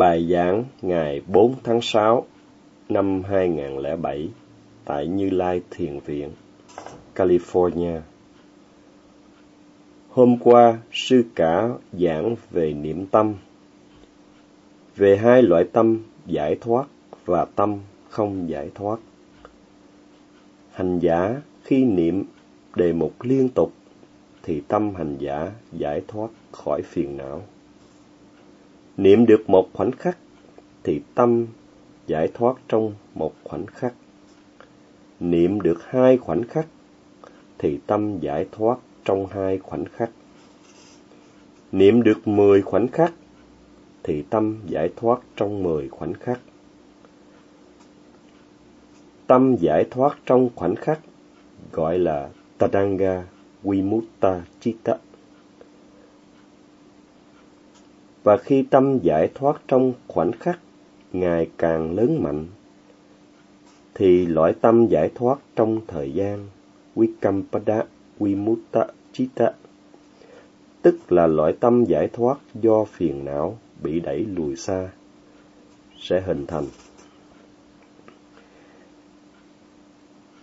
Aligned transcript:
Bài 0.00 0.26
giảng 0.30 0.64
ngày 0.82 1.22
4 1.26 1.54
tháng 1.64 1.80
6 1.82 2.26
năm 2.88 3.22
2007 3.22 4.28
tại 4.84 5.06
Như 5.06 5.30
Lai 5.30 5.60
Thiền 5.70 5.98
Viện, 5.98 6.30
California. 7.14 8.00
Hôm 10.08 10.36
qua, 10.38 10.78
sư 10.92 11.24
cả 11.34 11.68
giảng 11.92 12.36
về 12.50 12.72
niệm 12.72 13.06
tâm, 13.06 13.34
về 14.96 15.16
hai 15.16 15.42
loại 15.42 15.64
tâm 15.72 15.98
giải 16.26 16.56
thoát 16.60 16.86
và 17.24 17.44
tâm 17.44 17.78
không 18.08 18.48
giải 18.50 18.70
thoát. 18.74 19.00
Hành 20.72 20.98
giả 20.98 21.40
khi 21.62 21.84
niệm 21.84 22.24
đề 22.76 22.92
mục 22.92 23.12
liên 23.20 23.48
tục 23.48 23.72
thì 24.42 24.62
tâm 24.68 24.94
hành 24.94 25.16
giả 25.18 25.50
giải 25.72 26.02
thoát 26.08 26.30
khỏi 26.52 26.82
phiền 26.82 27.16
não. 27.16 27.42
Niệm 29.00 29.26
được 29.26 29.50
một 29.50 29.68
khoảnh 29.72 29.92
khắc, 29.92 30.18
thì 30.82 31.00
tâm 31.14 31.46
giải 32.06 32.28
thoát 32.34 32.56
trong 32.68 32.94
một 33.14 33.34
khoảnh 33.44 33.66
khắc. 33.66 33.94
Niệm 35.20 35.60
được 35.60 35.82
hai 35.84 36.16
khoảnh 36.16 36.44
khắc, 36.44 36.66
thì 37.58 37.78
tâm 37.86 38.18
giải 38.20 38.46
thoát 38.52 38.78
trong 39.04 39.26
hai 39.26 39.58
khoảnh 39.58 39.84
khắc. 39.84 40.10
Niệm 41.72 42.02
được 42.02 42.28
mười 42.28 42.62
khoảnh 42.62 42.88
khắc, 42.88 43.12
thì 44.02 44.24
tâm 44.30 44.58
giải 44.66 44.90
thoát 44.96 45.20
trong 45.36 45.62
mười 45.62 45.88
khoảnh 45.88 46.14
khắc. 46.14 46.40
Tâm 49.26 49.56
giải 49.56 49.86
thoát 49.90 50.18
trong 50.26 50.48
khoảnh 50.54 50.76
khắc, 50.76 51.00
gọi 51.72 51.98
là 51.98 52.28
Tadanga 52.58 53.24
Vimutta 53.62 54.42
Chitta. 54.60 54.96
Và 58.22 58.36
khi 58.36 58.62
tâm 58.70 58.98
giải 59.02 59.30
thoát 59.34 59.62
trong 59.68 59.92
khoảnh 60.08 60.32
khắc 60.32 60.58
ngày 61.12 61.50
càng 61.58 61.94
lớn 61.94 62.22
mạnh, 62.22 62.46
thì 63.94 64.26
loại 64.26 64.54
tâm 64.60 64.86
giải 64.86 65.10
thoát 65.14 65.38
trong 65.56 65.80
thời 65.86 66.12
gian 66.12 66.46
Vikampada 66.96 67.82
Vimutta 68.18 68.86
Chitta, 69.12 69.52
tức 70.82 71.12
là 71.12 71.26
loại 71.26 71.52
tâm 71.60 71.84
giải 71.84 72.08
thoát 72.12 72.38
do 72.54 72.84
phiền 72.84 73.24
não 73.24 73.58
bị 73.82 74.00
đẩy 74.00 74.26
lùi 74.36 74.56
xa, 74.56 74.88
sẽ 75.98 76.20
hình 76.20 76.46
thành. 76.46 76.66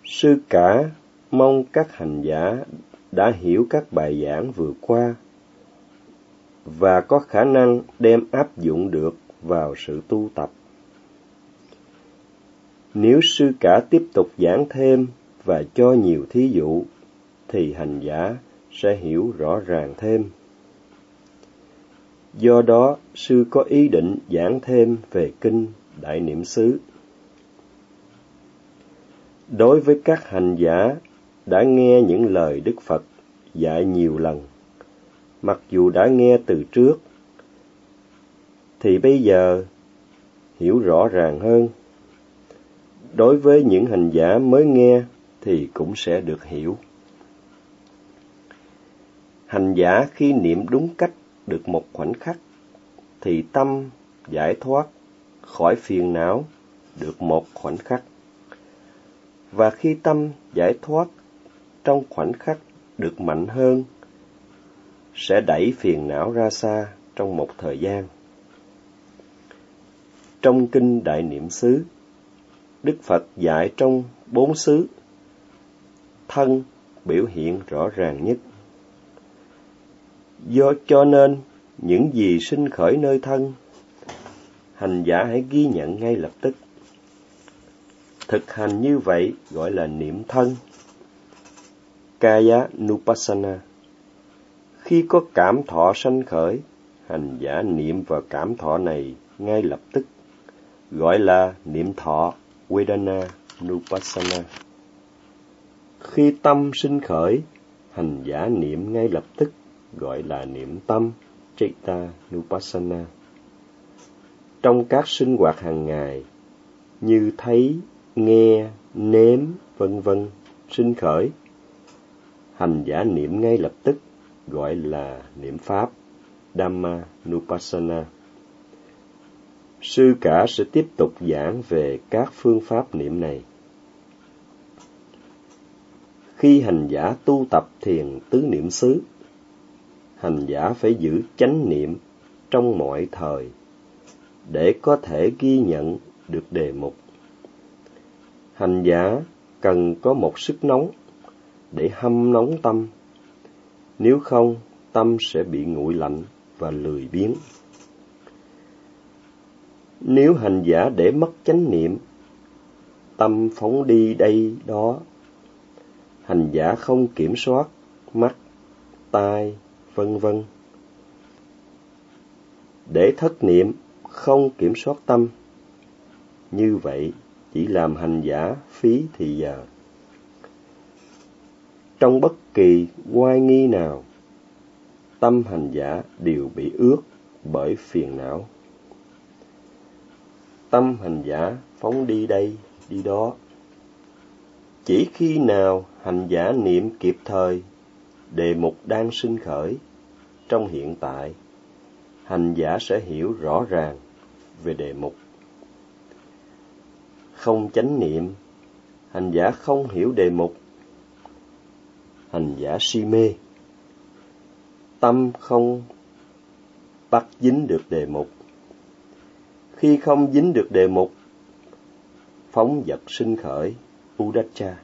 Sư 0.04 0.38
cả 0.50 0.90
mong 1.32 1.64
các 1.64 1.96
hành 1.96 2.22
giả 2.22 2.58
đã 3.12 3.32
hiểu 3.32 3.68
các 3.70 3.94
bài 3.94 4.24
giảng 4.26 4.52
vừa 4.52 4.74
qua 4.82 5.16
và 6.80 7.02
có 7.02 7.20
khả 7.20 7.44
năng 7.44 7.82
đem 8.00 8.24
áp 8.32 8.58
dụng 8.58 8.92
được 8.92 9.16
vào 9.42 9.76
sự 9.78 10.02
tu 10.08 10.30
tập. 10.36 10.52
Nếu 12.94 13.20
sư 13.24 13.52
cả 13.60 13.82
tiếp 13.90 14.08
tục 14.14 14.30
giảng 14.38 14.66
thêm 14.70 15.08
và 15.44 15.64
cho 15.74 15.94
nhiều 15.94 16.26
thí 16.30 16.50
dụ, 16.50 16.84
thì 17.48 17.74
hành 17.74 18.00
giả 18.00 18.36
sẽ 18.72 18.96
hiểu 18.96 19.34
rõ 19.38 19.60
ràng 19.60 19.94
thêm. 19.98 20.24
Do 22.34 22.62
đó, 22.62 22.98
sư 23.16 23.46
có 23.50 23.62
ý 23.62 23.88
định 23.88 24.18
giảng 24.32 24.60
thêm 24.62 24.98
về 25.12 25.32
kinh 25.42 25.68
Đại 26.02 26.20
Niệm 26.20 26.46
xứ. 26.46 26.80
Đối 29.58 29.80
với 29.80 30.02
các 30.06 30.30
hành 30.30 30.56
giả 30.56 30.96
đã 31.46 31.64
nghe 31.64 32.02
những 32.02 32.34
lời 32.34 32.62
Đức 32.62 32.82
Phật 32.82 33.04
dạy 33.54 33.86
nhiều 33.86 34.18
lần, 34.18 34.42
mặc 35.42 35.60
dù 35.70 35.90
đã 35.90 36.08
nghe 36.08 36.38
từ 36.46 36.64
trước, 36.72 37.00
thì 38.80 38.98
bây 38.98 39.24
giờ 39.24 39.64
hiểu 40.60 40.80
rõ 40.80 41.08
ràng 41.08 41.40
hơn. 41.40 41.70
Đối 43.14 43.38
với 43.38 43.64
những 43.64 43.86
hành 43.86 44.10
giả 44.10 44.38
mới 44.38 44.66
nghe 44.66 45.04
thì 45.42 45.70
cũng 45.74 45.94
sẽ 45.96 46.22
được 46.22 46.46
hiểu. 46.46 46.78
Hành 49.46 49.74
giả 49.74 50.08
khi 50.14 50.34
niệm 50.34 50.66
đúng 50.70 50.90
cách 50.98 51.12
được 51.48 51.70
một 51.70 51.86
khoảnh 51.94 52.14
khắc 52.14 52.38
thì 53.22 53.44
tâm 53.52 53.90
giải 54.30 54.56
thoát 54.60 54.88
khỏi 55.42 55.76
phiền 55.76 56.14
não 56.14 56.46
được 57.00 57.22
một 57.22 57.46
khoảnh 57.54 57.78
khắc. 57.78 58.04
Và 59.52 59.70
khi 59.70 59.94
tâm 60.04 60.30
giải 60.54 60.74
thoát 60.82 61.08
trong 61.84 62.04
khoảnh 62.10 62.34
khắc 62.34 62.58
được 62.98 63.22
mạnh 63.22 63.48
hơn 63.48 63.84
sẽ 65.18 65.42
đẩy 65.42 65.74
phiền 65.78 66.08
não 66.08 66.32
ra 66.32 66.50
xa 66.50 66.88
trong 67.16 67.38
một 67.38 67.50
thời 67.58 67.80
gian. 67.80 68.08
Trong 70.42 70.68
kinh 70.68 71.04
Đại 71.04 71.22
Niệm 71.22 71.50
xứ, 71.50 71.84
Đức 72.84 72.98
Phật 73.04 73.26
dạy 73.38 73.72
trong 73.78 74.04
bốn 74.32 74.56
xứ, 74.56 74.88
thân 76.28 76.64
biểu 77.06 77.26
hiện 77.26 77.60
rõ 77.68 77.90
ràng 77.90 78.26
nhất. 78.26 78.38
Do 80.48 80.74
cho 80.88 81.06
nên, 81.06 81.38
những 81.78 82.10
gì 82.14 82.40
sinh 82.42 82.70
khởi 82.70 82.98
nơi 82.98 83.20
thân, 83.20 83.54
hành 84.74 85.04
giả 85.04 85.24
hãy 85.24 85.44
ghi 85.50 85.66
nhận 85.66 86.00
ngay 86.00 86.16
lập 86.16 86.32
tức. 86.42 86.52
Thực 88.28 88.54
hành 88.54 88.82
như 88.82 89.00
vậy 89.00 89.34
gọi 89.52 89.72
là 89.72 89.88
niệm 89.88 90.24
thân. 90.28 90.56
Kaya 92.20 92.68
Nupassana 92.78 93.60
khi 94.88 95.06
có 95.10 95.22
cảm 95.34 95.64
thọ 95.64 95.94
sanh 95.96 96.24
khởi, 96.24 96.60
hành 97.08 97.38
giả 97.40 97.62
niệm 97.62 98.02
vào 98.02 98.22
cảm 98.30 98.56
thọ 98.56 98.78
này 98.78 99.16
ngay 99.38 99.64
lập 99.64 99.80
tức, 99.94 100.06
gọi 100.92 101.20
là 101.20 101.54
niệm 101.66 101.94
thọ 101.94 102.34
Vedana 102.70 103.28
Nupassana. 103.66 104.44
Khi 106.00 106.34
tâm 106.42 106.72
sinh 106.74 107.00
khởi, 107.00 107.42
hành 107.92 108.24
giả 108.24 108.48
niệm 108.48 108.94
ngay 108.94 109.10
lập 109.10 109.24
tức, 109.38 109.52
gọi 109.98 110.24
là 110.24 110.46
niệm 110.46 110.80
tâm 110.88 111.12
Chaita 111.56 112.08
Nupassana. 112.36 113.06
Trong 114.62 114.86
các 114.86 115.08
sinh 115.08 115.38
hoạt 115.38 115.60
hàng 115.60 115.86
ngày, 115.86 116.24
như 117.02 117.32
thấy, 117.38 117.80
nghe, 118.16 118.70
nếm, 118.94 119.40
vân 119.78 120.02
vân 120.02 120.28
sinh 120.70 120.94
khởi, 120.94 121.30
hành 122.56 122.84
giả 122.86 123.04
niệm 123.04 123.42
ngay 123.42 123.58
lập 123.58 123.74
tức, 123.84 123.98
gọi 124.48 124.76
là 124.76 125.22
niệm 125.42 125.58
pháp 125.58 125.92
Dhamma 126.56 127.04
Nupassana. 127.30 128.06
Sư 129.82 130.16
cả 130.22 130.46
sẽ 130.48 130.64
tiếp 130.72 130.88
tục 130.98 131.14
giảng 131.22 131.62
về 131.70 132.00
các 132.10 132.34
phương 132.34 132.60
pháp 132.62 132.96
niệm 132.96 133.20
này. 133.20 133.44
Khi 136.36 136.62
hành 136.62 136.88
giả 136.88 137.16
tu 137.26 137.46
tập 137.50 137.70
thiền 137.82 138.20
tứ 138.30 138.42
niệm 138.42 138.70
xứ, 138.70 139.02
hành 140.18 140.46
giả 140.46 140.74
phải 140.74 140.94
giữ 140.94 141.22
chánh 141.38 141.70
niệm 141.70 141.96
trong 142.52 142.78
mọi 142.78 143.08
thời 143.12 143.50
để 144.52 144.74
có 144.82 144.96
thể 144.96 145.32
ghi 145.40 145.60
nhận 145.60 145.98
được 146.28 146.44
đề 146.52 146.72
mục. 146.72 146.96
Hành 148.54 148.84
giả 148.84 149.22
cần 149.62 149.96
có 150.02 150.14
một 150.14 150.40
sức 150.40 150.64
nóng 150.64 150.90
để 151.72 151.90
hâm 151.94 152.34
nóng 152.34 152.58
tâm. 152.62 152.88
Nếu 154.00 154.20
không, 154.20 154.56
tâm 154.92 155.18
sẽ 155.20 155.44
bị 155.44 155.66
nguội 155.66 155.94
lạnh 155.94 156.24
và 156.58 156.72
lười 156.72 157.08
biếng. 157.12 157.34
Nếu 160.02 160.34
hành 160.34 160.64
giả 160.66 160.90
để 160.96 161.12
mất 161.12 161.32
chánh 161.44 161.72
niệm, 161.72 161.98
tâm 163.18 163.50
phóng 163.56 163.88
đi 163.88 164.14
đây 164.14 164.56
đó, 164.66 165.00
hành 166.24 166.50
giả 166.52 166.76
không 166.76 167.08
kiểm 167.08 167.34
soát 167.36 167.68
mắt, 168.14 168.36
tai, 169.12 169.58
vân 169.96 170.18
vân. 170.18 170.44
Để 172.94 173.14
thất 173.18 173.44
niệm, 173.44 173.72
không 174.10 174.50
kiểm 174.50 174.74
soát 174.76 174.98
tâm, 175.06 175.28
như 176.52 176.78
vậy 176.78 177.14
chỉ 177.54 177.68
làm 177.68 177.96
hành 177.96 178.22
giả 178.22 178.56
phí 178.70 179.04
thì 179.18 179.38
giờ 179.38 179.66
trong 182.00 182.22
bất 182.22 182.34
kỳ 182.54 182.88
oai 183.14 183.40
nghi 183.40 183.68
nào, 183.68 184.04
tâm 185.20 185.44
hành 185.50 185.72
giả 185.72 186.02
đều 186.20 186.50
bị 186.56 186.72
ướt 186.78 186.98
bởi 187.44 187.76
phiền 187.76 188.18
não. 188.18 188.48
Tâm 190.70 190.98
hành 191.02 191.22
giả 191.26 191.58
phóng 191.80 192.08
đi 192.08 192.28
đây, 192.28 192.56
đi 192.90 193.04
đó. 193.04 193.34
Chỉ 194.86 195.08
khi 195.14 195.38
nào 195.38 195.86
hành 196.02 196.28
giả 196.28 196.52
niệm 196.52 196.90
kịp 197.00 197.18
thời 197.26 197.64
đề 198.32 198.54
mục 198.54 198.76
đang 198.86 199.12
sinh 199.12 199.40
khởi 199.40 199.78
trong 200.50 200.68
hiện 200.68 200.96
tại, 201.00 201.34
hành 202.24 202.54
giả 202.54 202.78
sẽ 202.82 203.00
hiểu 203.00 203.36
rõ 203.40 203.66
ràng 203.70 203.98
về 204.64 204.74
đề 204.74 204.94
mục. 204.94 205.16
Không 207.34 207.70
chánh 207.74 208.00
niệm, 208.00 208.34
hành 209.12 209.32
giả 209.32 209.52
không 209.52 209.90
hiểu 209.90 210.12
đề 210.12 210.30
mục 210.30 210.56
hành 212.38 212.56
giả 212.58 212.78
si 212.80 213.06
mê. 213.06 213.34
Tâm 215.00 215.32
không 215.40 215.84
bắt 217.12 217.26
dính 217.40 217.68
được 217.68 217.82
đề 217.90 218.06
mục. 218.06 218.30
khi 219.76 219.98
không 219.98 220.32
dính 220.34 220.54
được 220.54 220.68
đề 220.72 220.88
mục 220.88 221.12
phóng 222.52 222.84
vật 222.88 223.02
sinh 223.08 223.36
khởi 223.36 223.76
Udacha. 224.24 224.78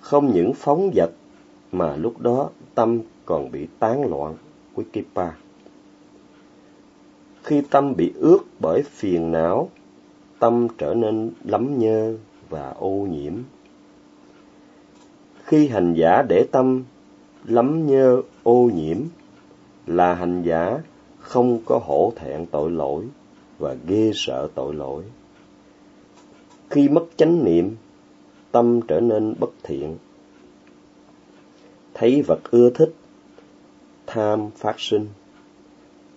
Không 0.00 0.32
những 0.34 0.52
phóng 0.54 0.90
vật 0.94 1.10
mà 1.72 1.96
lúc 1.96 2.20
đó 2.20 2.50
tâm 2.74 3.00
còn 3.24 3.50
bị 3.50 3.66
tán 3.78 4.10
loạn 4.10 4.34
Wikipa. 4.74 5.30
Khi 7.42 7.62
tâm 7.70 7.96
bị 7.96 8.12
ướt 8.14 8.38
bởi 8.60 8.82
phiền 8.82 9.32
não, 9.32 9.68
tâm 10.38 10.68
trở 10.78 10.94
nên 10.94 11.30
lắm 11.44 11.78
nhơ 11.78 12.16
và 12.48 12.70
ô 12.70 12.90
nhiễm. 12.90 13.34
Khi 15.54 15.68
hành 15.68 15.94
giả 15.94 16.22
để 16.28 16.46
tâm 16.52 16.84
lắm 17.44 17.86
nhơ 17.86 18.22
ô 18.42 18.70
nhiễm 18.74 18.96
là 19.86 20.14
hành 20.14 20.42
giả 20.42 20.78
không 21.18 21.58
có 21.64 21.80
hổ 21.84 22.12
thẹn 22.16 22.46
tội 22.46 22.70
lỗi 22.70 23.04
và 23.58 23.76
ghê 23.86 24.10
sợ 24.14 24.48
tội 24.54 24.74
lỗi. 24.74 25.04
Khi 26.70 26.88
mất 26.88 27.04
chánh 27.16 27.44
niệm, 27.44 27.76
tâm 28.52 28.80
trở 28.88 29.00
nên 29.00 29.34
bất 29.40 29.50
thiện. 29.62 29.96
Thấy 31.94 32.22
vật 32.22 32.40
ưa 32.50 32.70
thích, 32.70 32.94
tham 34.06 34.50
phát 34.50 34.80
sinh. 34.80 35.06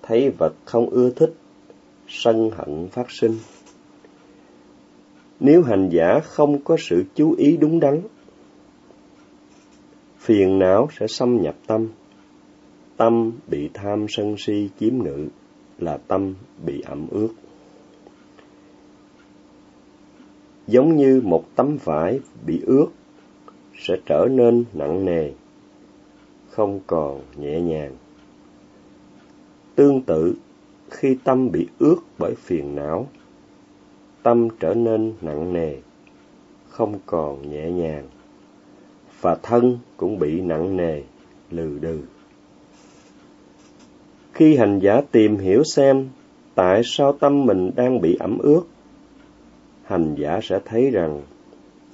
Thấy 0.02 0.30
vật 0.30 0.54
không 0.66 0.90
ưa 0.90 1.10
thích, 1.10 1.34
sân 2.08 2.50
hận 2.56 2.88
phát 2.88 3.12
sinh. 3.12 3.38
Nếu 5.40 5.64
hành 5.64 5.90
giả 5.90 6.20
không 6.24 6.64
có 6.64 6.78
sự 6.80 7.04
chú 7.16 7.36
ý 7.38 7.58
đúng 7.58 7.80
đắn, 7.80 8.02
phiền 10.28 10.60
não 10.60 10.88
sẽ 11.00 11.08
xâm 11.08 11.42
nhập 11.42 11.56
tâm. 11.68 11.88
Tâm 12.98 13.32
bị 13.48 13.70
tham 13.74 14.06
sân 14.10 14.36
si 14.38 14.70
chiếm 14.80 14.94
ngự 14.98 15.28
là 15.80 15.98
tâm 15.98 16.34
bị 16.66 16.82
ẩm 16.82 17.08
ướt. 17.12 17.30
Giống 20.68 20.96
như 20.96 21.22
một 21.24 21.46
tấm 21.56 21.78
vải 21.84 22.20
bị 22.46 22.62
ướt 22.66 22.88
sẽ 23.78 23.94
trở 24.06 24.28
nên 24.32 24.66
nặng 24.74 25.06
nề, 25.06 25.32
không 26.50 26.80
còn 26.88 27.22
nhẹ 27.38 27.62
nhàng. 27.62 27.92
Tương 29.76 30.02
tự, 30.02 30.36
khi 30.90 31.18
tâm 31.24 31.52
bị 31.52 31.68
ướt 31.80 31.98
bởi 32.18 32.36
phiền 32.36 32.76
não, 32.76 33.08
tâm 34.24 34.48
trở 34.60 34.74
nên 34.74 35.14
nặng 35.22 35.54
nề, 35.54 35.76
không 36.70 37.00
còn 37.06 37.52
nhẹ 37.52 37.72
nhàng, 37.72 38.08
và 39.22 39.36
thân 39.44 39.78
cũng 39.98 40.20
bị 40.20 40.42
nặng 40.42 40.78
nề, 40.78 41.02
lừ 41.52 41.80
đừ. 41.82 42.02
Khi 44.34 44.56
hành 44.56 44.80
giả 44.80 45.02
tìm 45.12 45.38
hiểu 45.38 45.64
xem 45.64 46.08
tại 46.56 46.82
sao 46.84 47.14
tâm 47.14 47.46
mình 47.46 47.72
đang 47.76 48.02
bị 48.02 48.18
ẩm 48.20 48.38
ướt, 48.38 48.62
hành 49.84 50.16
giả 50.16 50.40
sẽ 50.44 50.60
thấy 50.66 50.90
rằng 50.90 51.22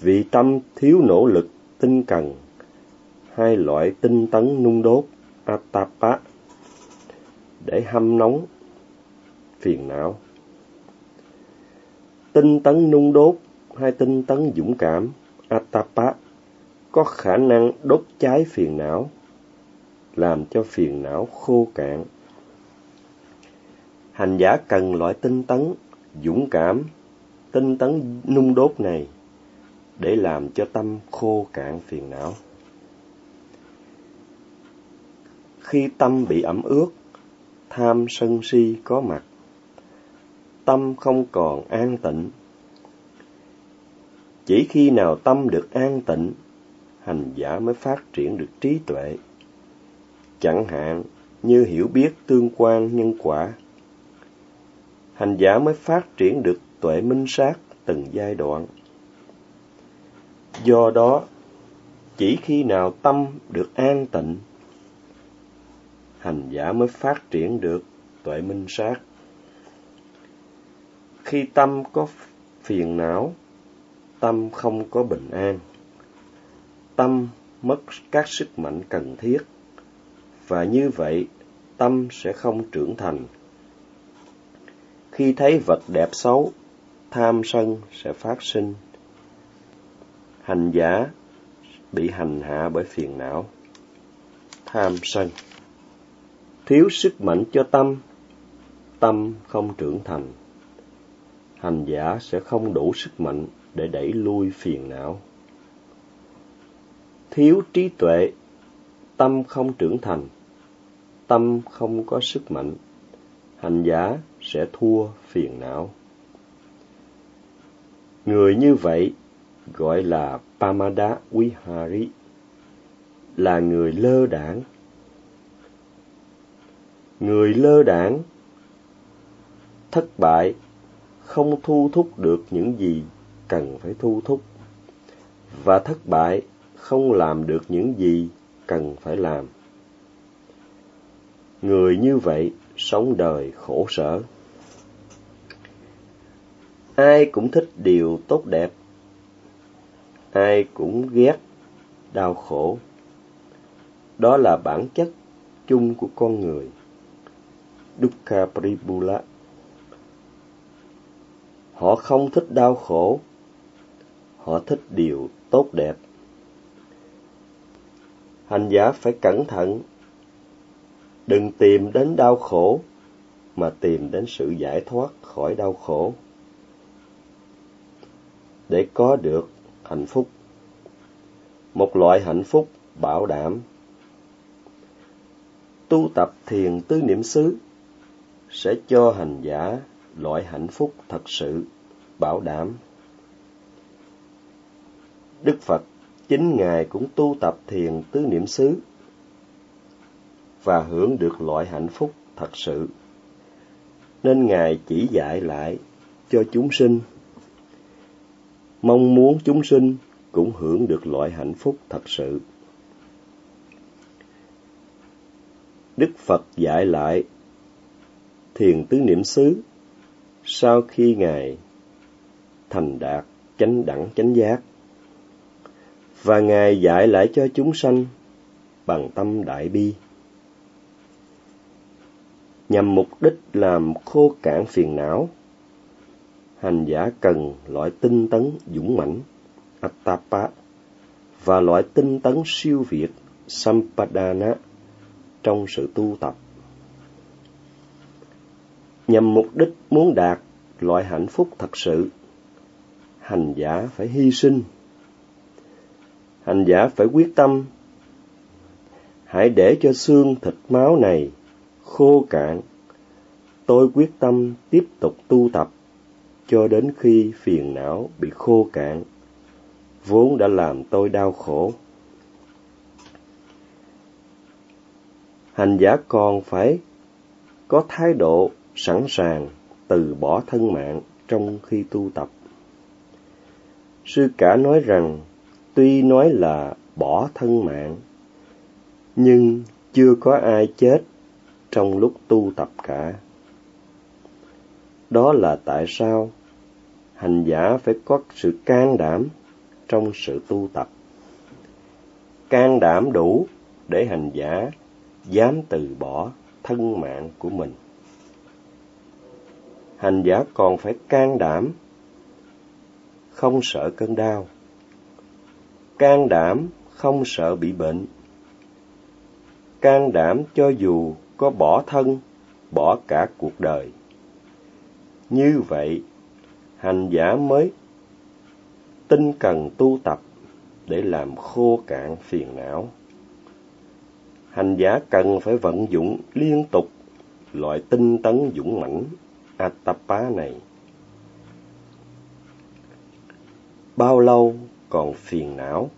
vì 0.01 0.23
tâm 0.23 0.59
thiếu 0.75 1.01
nỗ 1.01 1.25
lực 1.25 1.47
tinh 1.79 2.03
cần, 2.03 2.33
hai 3.33 3.57
loại 3.57 3.91
tinh 4.01 4.27
tấn 4.27 4.63
nung 4.63 4.81
đốt 4.81 5.05
atapa 5.45 6.17
để 7.65 7.81
hâm 7.81 8.17
nóng 8.17 8.45
phiền 9.59 9.87
não. 9.87 10.19
Tinh 12.33 12.59
tấn 12.59 12.91
nung 12.91 13.13
đốt 13.13 13.35
hay 13.75 13.91
tinh 13.91 14.23
tấn 14.23 14.51
dũng 14.55 14.77
cảm 14.77 15.09
atapa 15.47 16.13
có 16.93 17.03
khả 17.03 17.37
năng 17.37 17.71
đốt 17.83 18.03
cháy 18.19 18.45
phiền 18.49 18.77
não, 18.77 19.09
làm 20.15 20.45
cho 20.45 20.63
phiền 20.63 21.01
não 21.01 21.25
khô 21.25 21.67
cạn. 21.75 22.03
Hành 24.11 24.37
giả 24.37 24.57
cần 24.67 24.95
loại 24.95 25.13
tinh 25.13 25.43
tấn, 25.43 25.73
dũng 26.23 26.49
cảm, 26.49 26.83
tinh 27.51 27.77
tấn 27.77 28.21
nung 28.27 28.55
đốt 28.55 28.79
này 28.79 29.07
để 29.99 30.15
làm 30.15 30.49
cho 30.49 30.65
tâm 30.73 30.99
khô 31.11 31.47
cạn 31.53 31.79
phiền 31.79 32.09
não. 32.09 32.33
Khi 35.59 35.89
tâm 35.97 36.25
bị 36.29 36.41
ẩm 36.41 36.63
ướt, 36.63 36.87
tham 37.69 38.05
sân 38.09 38.39
si 38.43 38.75
có 38.83 39.01
mặt, 39.01 39.23
tâm 40.65 40.95
không 40.95 41.25
còn 41.31 41.67
an 41.67 41.97
tịnh. 41.97 42.29
Chỉ 44.45 44.67
khi 44.69 44.89
nào 44.89 45.15
tâm 45.15 45.49
được 45.49 45.71
an 45.71 46.01
tịnh, 46.01 46.33
hành 47.03 47.31
giả 47.35 47.59
mới 47.59 47.73
phát 47.73 48.13
triển 48.13 48.37
được 48.37 48.49
trí 48.61 48.79
tuệ. 48.85 49.17
Chẳng 50.39 50.65
hạn 50.67 51.03
như 51.43 51.65
hiểu 51.65 51.87
biết 51.87 52.13
tương 52.27 52.49
quan 52.57 52.95
nhân 52.95 53.13
quả. 53.19 53.53
Hành 55.13 55.37
giả 55.37 55.59
mới 55.59 55.73
phát 55.73 56.17
triển 56.17 56.43
được 56.43 56.59
tuệ 56.79 57.01
minh 57.01 57.25
sát 57.27 57.53
từng 57.85 58.07
giai 58.11 58.35
đoạn. 58.35 58.65
Do 60.63 60.91
đó, 60.91 61.23
chỉ 62.17 62.37
khi 62.41 62.63
nào 62.63 62.93
tâm 63.01 63.25
được 63.49 63.75
an 63.75 64.05
tịnh, 64.05 64.37
hành 66.19 66.49
giả 66.49 66.71
mới 66.71 66.87
phát 66.87 67.31
triển 67.31 67.61
được 67.61 67.83
tuệ 68.23 68.41
minh 68.41 68.65
sát. 68.67 68.95
Khi 71.23 71.45
tâm 71.53 71.83
có 71.93 72.07
phiền 72.61 72.97
não, 72.97 73.33
tâm 74.19 74.49
không 74.49 74.89
có 74.89 75.03
bình 75.03 75.29
an. 75.31 75.59
Tâm 76.95 77.27
mất 77.61 77.81
các 78.11 78.27
sức 78.27 78.59
mạnh 78.59 78.81
cần 78.89 79.15
thiết, 79.17 79.37
và 80.47 80.63
như 80.63 80.89
vậy 80.89 81.27
tâm 81.77 82.07
sẽ 82.11 82.33
không 82.33 82.63
trưởng 82.71 82.95
thành. 82.95 83.25
Khi 85.11 85.33
thấy 85.33 85.59
vật 85.65 85.79
đẹp 85.87 86.09
xấu, 86.11 86.51
tham 87.11 87.41
sân 87.43 87.77
sẽ 87.91 88.13
phát 88.13 88.43
sinh. 88.43 88.73
Hành 90.41 90.71
giả 90.71 91.07
bị 91.91 92.09
hành 92.09 92.41
hạ 92.41 92.69
bởi 92.69 92.83
phiền 92.83 93.17
não, 93.17 93.45
tham 94.65 94.95
sân. 95.03 95.29
Thiếu 96.65 96.89
sức 96.89 97.21
mạnh 97.21 97.43
cho 97.51 97.63
tâm, 97.63 97.95
tâm 98.99 99.33
không 99.47 99.73
trưởng 99.77 99.99
thành. 100.03 100.27
Hành 101.59 101.85
giả 101.85 102.17
sẽ 102.21 102.39
không 102.39 102.73
đủ 102.73 102.93
sức 102.95 103.19
mạnh 103.19 103.47
để 103.73 103.87
đẩy 103.87 104.13
lui 104.13 104.49
phiền 104.49 104.89
não. 104.89 105.21
Thiếu 107.35 107.61
trí 107.73 107.89
tuệ, 107.89 108.31
tâm 109.17 109.43
không 109.43 109.73
trưởng 109.73 109.97
thành, 109.97 110.27
tâm 111.27 111.61
không 111.71 112.03
có 112.05 112.19
sức 112.21 112.51
mạnh, 112.51 112.73
hành 113.57 113.83
giả 113.83 114.17
sẽ 114.41 114.65
thua 114.73 115.07
phiền 115.27 115.59
não. 115.59 115.89
Người 118.25 118.55
như 118.55 118.75
vậy 118.75 119.13
gọi 119.73 120.03
là 120.03 120.39
Pamada 120.59 121.17
Vihari, 121.31 122.09
là 123.37 123.59
người 123.59 123.91
lơ 123.91 124.25
đảng. 124.25 124.61
Người 127.19 127.53
lơ 127.53 127.83
đảng 127.83 128.19
thất 129.91 130.05
bại 130.17 130.53
không 131.19 131.61
thu 131.63 131.89
thúc 131.93 132.19
được 132.19 132.43
những 132.51 132.79
gì 132.79 133.03
cần 133.47 133.77
phải 133.79 133.95
thu 133.99 134.21
thúc 134.25 134.41
và 135.63 135.79
thất 135.79 135.97
bại 136.05 136.41
không 136.83 137.11
làm 137.11 137.47
được 137.47 137.63
những 137.69 137.93
gì 137.97 138.29
cần 138.67 138.95
phải 139.01 139.17
làm. 139.17 139.45
Người 141.61 141.97
như 141.97 142.17
vậy 142.17 142.53
sống 142.77 143.17
đời 143.17 143.51
khổ 143.51 143.85
sở. 143.89 144.21
Ai 146.95 147.25
cũng 147.25 147.51
thích 147.51 147.69
điều 147.77 148.19
tốt 148.27 148.45
đẹp. 148.45 148.71
Ai 150.31 150.65
cũng 150.73 151.09
ghét 151.13 151.35
đau 152.13 152.33
khổ. 152.33 152.77
Đó 154.17 154.37
là 154.37 154.57
bản 154.63 154.87
chất 154.93 155.09
chung 155.67 155.95
của 155.95 156.09
con 156.15 156.39
người. 156.39 156.67
Dukkha 158.01 158.45
Pribula. 158.45 159.21
Họ 161.73 161.95
không 161.95 162.31
thích 162.31 162.47
đau 162.49 162.75
khổ. 162.75 163.19
Họ 164.37 164.59
thích 164.59 164.81
điều 164.89 165.29
tốt 165.49 165.67
đẹp. 165.73 165.95
Hành 168.53 168.69
giả 168.69 168.91
phải 168.91 169.13
cẩn 169.21 169.45
thận. 169.45 169.79
Đừng 171.27 171.51
tìm 171.51 171.91
đến 171.91 172.15
đau 172.15 172.35
khổ, 172.35 172.79
mà 173.55 173.69
tìm 173.79 174.11
đến 174.11 174.25
sự 174.27 174.49
giải 174.49 174.81
thoát 174.81 175.09
khỏi 175.21 175.55
đau 175.55 175.73
khổ 175.73 176.13
để 178.69 178.87
có 178.93 179.15
được 179.15 179.49
hạnh 179.83 180.05
phúc. 180.05 180.29
Một 181.73 181.95
loại 181.95 182.21
hạnh 182.21 182.43
phúc 182.43 182.69
bảo 183.01 183.25
đảm. 183.25 183.59
Tu 185.89 186.09
tập 186.15 186.33
thiền 186.45 186.81
tứ 186.81 187.01
niệm 187.01 187.23
xứ 187.23 187.57
sẽ 188.49 188.75
cho 188.87 189.11
hành 189.11 189.41
giả 189.41 189.79
loại 190.17 190.43
hạnh 190.43 190.67
phúc 190.67 190.93
thật 191.09 191.29
sự 191.29 191.63
bảo 192.19 192.39
đảm. 192.39 192.73
Đức 195.43 195.61
Phật 195.61 195.81
chính 196.27 196.55
Ngài 196.55 196.85
cũng 196.85 197.07
tu 197.15 197.35
tập 197.39 197.57
thiền 197.67 198.01
tứ 198.11 198.19
niệm 198.19 198.47
xứ 198.47 198.75
và 200.63 200.79
hưởng 200.79 201.17
được 201.19 201.41
loại 201.41 201.65
hạnh 201.65 201.87
phúc 201.87 202.13
thật 202.35 202.49
sự. 202.53 202.87
nên 204.23 204.45
Ngài 204.45 204.79
chỉ 204.87 205.07
dạy 205.11 205.41
lại 205.41 205.77
cho 206.29 206.43
chúng 206.51 206.71
sinh. 206.71 206.99
Mong 208.81 209.15
muốn 209.15 209.37
chúng 209.43 209.63
sinh 209.63 209.95
cũng 210.31 210.51
hưởng 210.57 210.87
được 210.87 211.07
loại 211.07 211.31
hạnh 211.31 211.53
phúc 211.53 211.77
thật 211.89 212.09
sự. 212.09 212.39
Đức 215.97 216.11
Phật 216.17 216.43
dạy 216.57 216.85
lại 216.85 217.23
thiền 218.55 218.85
tứ 218.85 218.99
niệm 218.99 219.23
xứ 219.23 219.61
sau 220.45 220.81
khi 220.81 221.15
Ngài 221.15 221.57
thành 222.69 222.99
đạt 222.99 223.25
chánh 223.57 223.85
đẳng 223.85 224.09
chánh 224.15 224.35
giác 224.35 224.61
và 226.23 226.39
Ngài 226.39 226.81
dạy 226.81 227.07
lại 227.07 227.29
cho 227.33 227.47
chúng 227.53 227.73
sanh 227.73 228.05
bằng 228.85 229.09
tâm 229.15 229.45
đại 229.45 229.69
bi 229.69 229.93
nhằm 232.69 232.95
mục 232.95 233.07
đích 233.21 233.39
làm 233.53 233.93
khô 234.05 234.35
cạn 234.41 234.65
phiền 234.65 234.95
não 234.95 235.29
hành 236.59 236.85
giả 236.85 237.09
cần 237.21 237.53
loại 237.67 237.91
tinh 238.01 238.27
tấn 238.27 238.51
dũng 238.73 238.97
mãnh 238.97 239.19
Attapa 239.79 240.47
và 241.43 241.61
loại 241.61 241.83
tinh 241.93 242.19
tấn 242.19 242.43
siêu 242.45 242.85
việt 242.89 243.09
Sampadana 243.47 244.55
trong 245.43 245.65
sự 245.67 245.89
tu 245.93 246.17
tập. 246.19 246.35
Nhằm 249.07 249.33
mục 249.33 249.55
đích 249.55 249.73
muốn 249.89 250.15
đạt 250.15 250.39
loại 250.79 251.03
hạnh 251.03 251.27
phúc 251.27 251.49
thật 251.59 251.77
sự, 251.77 252.09
hành 253.19 253.53
giả 253.57 253.89
phải 253.95 254.07
hy 254.07 254.31
sinh. 254.31 254.63
Hành 256.43 256.65
giả 256.65 256.87
phải 256.87 257.07
quyết 257.07 257.35
tâm 257.35 257.65
hãy 259.25 259.49
để 259.49 259.77
cho 259.81 259.93
xương 259.93 260.35
thịt 260.41 260.53
máu 260.69 260.97
này 260.97 261.31
khô 261.83 262.25
cạn. 262.29 262.61
Tôi 263.65 263.89
quyết 263.93 264.11
tâm 264.19 264.53
tiếp 264.69 264.85
tục 264.99 265.15
tu 265.27 265.49
tập 265.53 265.69
cho 266.47 266.67
đến 266.67 266.91
khi 266.97 267.31
phiền 267.41 267.73
não 267.73 268.09
bị 268.19 268.29
khô 268.33 268.67
cạn, 268.73 269.03
vốn 270.05 270.37
đã 270.37 270.47
làm 270.47 270.83
tôi 270.83 271.09
đau 271.09 271.31
khổ. 271.31 271.71
Hành 275.53 275.77
giả 275.77 275.97
còn 276.07 276.41
phải 276.41 276.79
có 277.67 277.83
thái 277.87 278.13
độ 278.13 278.51
sẵn 278.75 279.05
sàng 279.07 279.49
từ 279.87 280.15
bỏ 280.19 280.41
thân 280.47 280.73
mạng 280.73 281.01
trong 281.27 281.59
khi 281.63 281.83
tu 281.89 282.09
tập. 282.13 282.29
Sư 284.05 284.29
cả 284.37 284.55
nói 284.55 284.79
rằng, 284.79 285.19
tuy 285.73 286.01
nói 286.01 286.29
là 286.29 286.73
bỏ 286.95 287.29
thân 287.33 287.65
mạng, 287.65 287.95
nhưng 289.15 289.63
chưa 289.93 290.15
có 290.19 290.35
ai 290.35 290.73
chết 290.77 291.01
trong 291.71 291.97
lúc 291.97 292.13
tu 292.27 292.51
tập 292.55 292.69
cả. 292.83 293.13
Đó 295.09 295.33
là 295.33 295.57
tại 295.65 295.85
sao 295.87 296.29
hành 297.15 297.43
giả 297.43 297.77
phải 297.77 297.95
có 298.05 298.21
sự 298.35 298.59
can 298.65 298.97
đảm 298.97 299.27
trong 299.87 300.11
sự 300.13 300.41
tu 300.47 300.69
tập. 300.73 300.89
Can 302.49 302.79
đảm 302.79 303.11
đủ 303.11 303.47
để 303.87 304.05
hành 304.05 304.29
giả 304.33 304.69
dám 305.25 305.61
từ 305.69 305.89
bỏ 305.99 306.31
thân 306.63 307.01
mạng 307.01 307.29
của 307.39 307.49
mình. 307.49 307.73
Hành 309.97 310.23
giả 310.25 310.43
còn 310.53 310.77
phải 310.77 310.93
can 311.07 311.37
đảm 311.37 311.71
không 313.29 313.59
sợ 313.63 313.89
cơn 313.97 314.15
đau. 314.15 314.47
Can 316.03 316.29
đảm 316.29 316.67
không 316.89 317.23
sợ 317.25 317.55
bị 317.55 317.71
bệnh. 317.71 318.05
Can 319.81 320.11
đảm 320.11 320.41
cho 320.55 320.69
dù 320.69 321.13
có 321.37 321.49
bỏ 321.49 321.83
thân, 321.87 322.19
bỏ 322.71 322.97
cả 323.07 323.27
cuộc 323.37 323.59
đời. 323.59 323.91
Như 325.29 325.61
vậy, 325.67 326.03
hành 326.77 327.09
giả 327.09 327.35
mới 327.35 327.71
tinh 329.07 329.33
cần 329.39 329.69
tu 329.77 329.99
tập 330.03 330.21
để 330.87 331.01
làm 331.01 331.35
khô 331.35 331.79
cạn 331.87 332.15
phiền 332.15 332.55
não. 332.55 332.89
Hành 334.49 334.75
giả 334.75 334.99
cần 335.09 335.39
phải 335.39 335.57
vận 335.57 335.91
dụng 335.91 336.17
liên 336.33 336.65
tục 336.71 336.87
loại 337.53 337.83
tinh 337.89 338.17
tấn 338.17 338.51
dũng 338.55 338.81
mãnh 338.81 339.03
Atapa 339.57 340.29
này. 340.29 340.55
Bao 343.95 344.19
lâu 344.19 344.55
còn 344.93 345.13
phiền 345.13 345.57
não, 345.57 345.89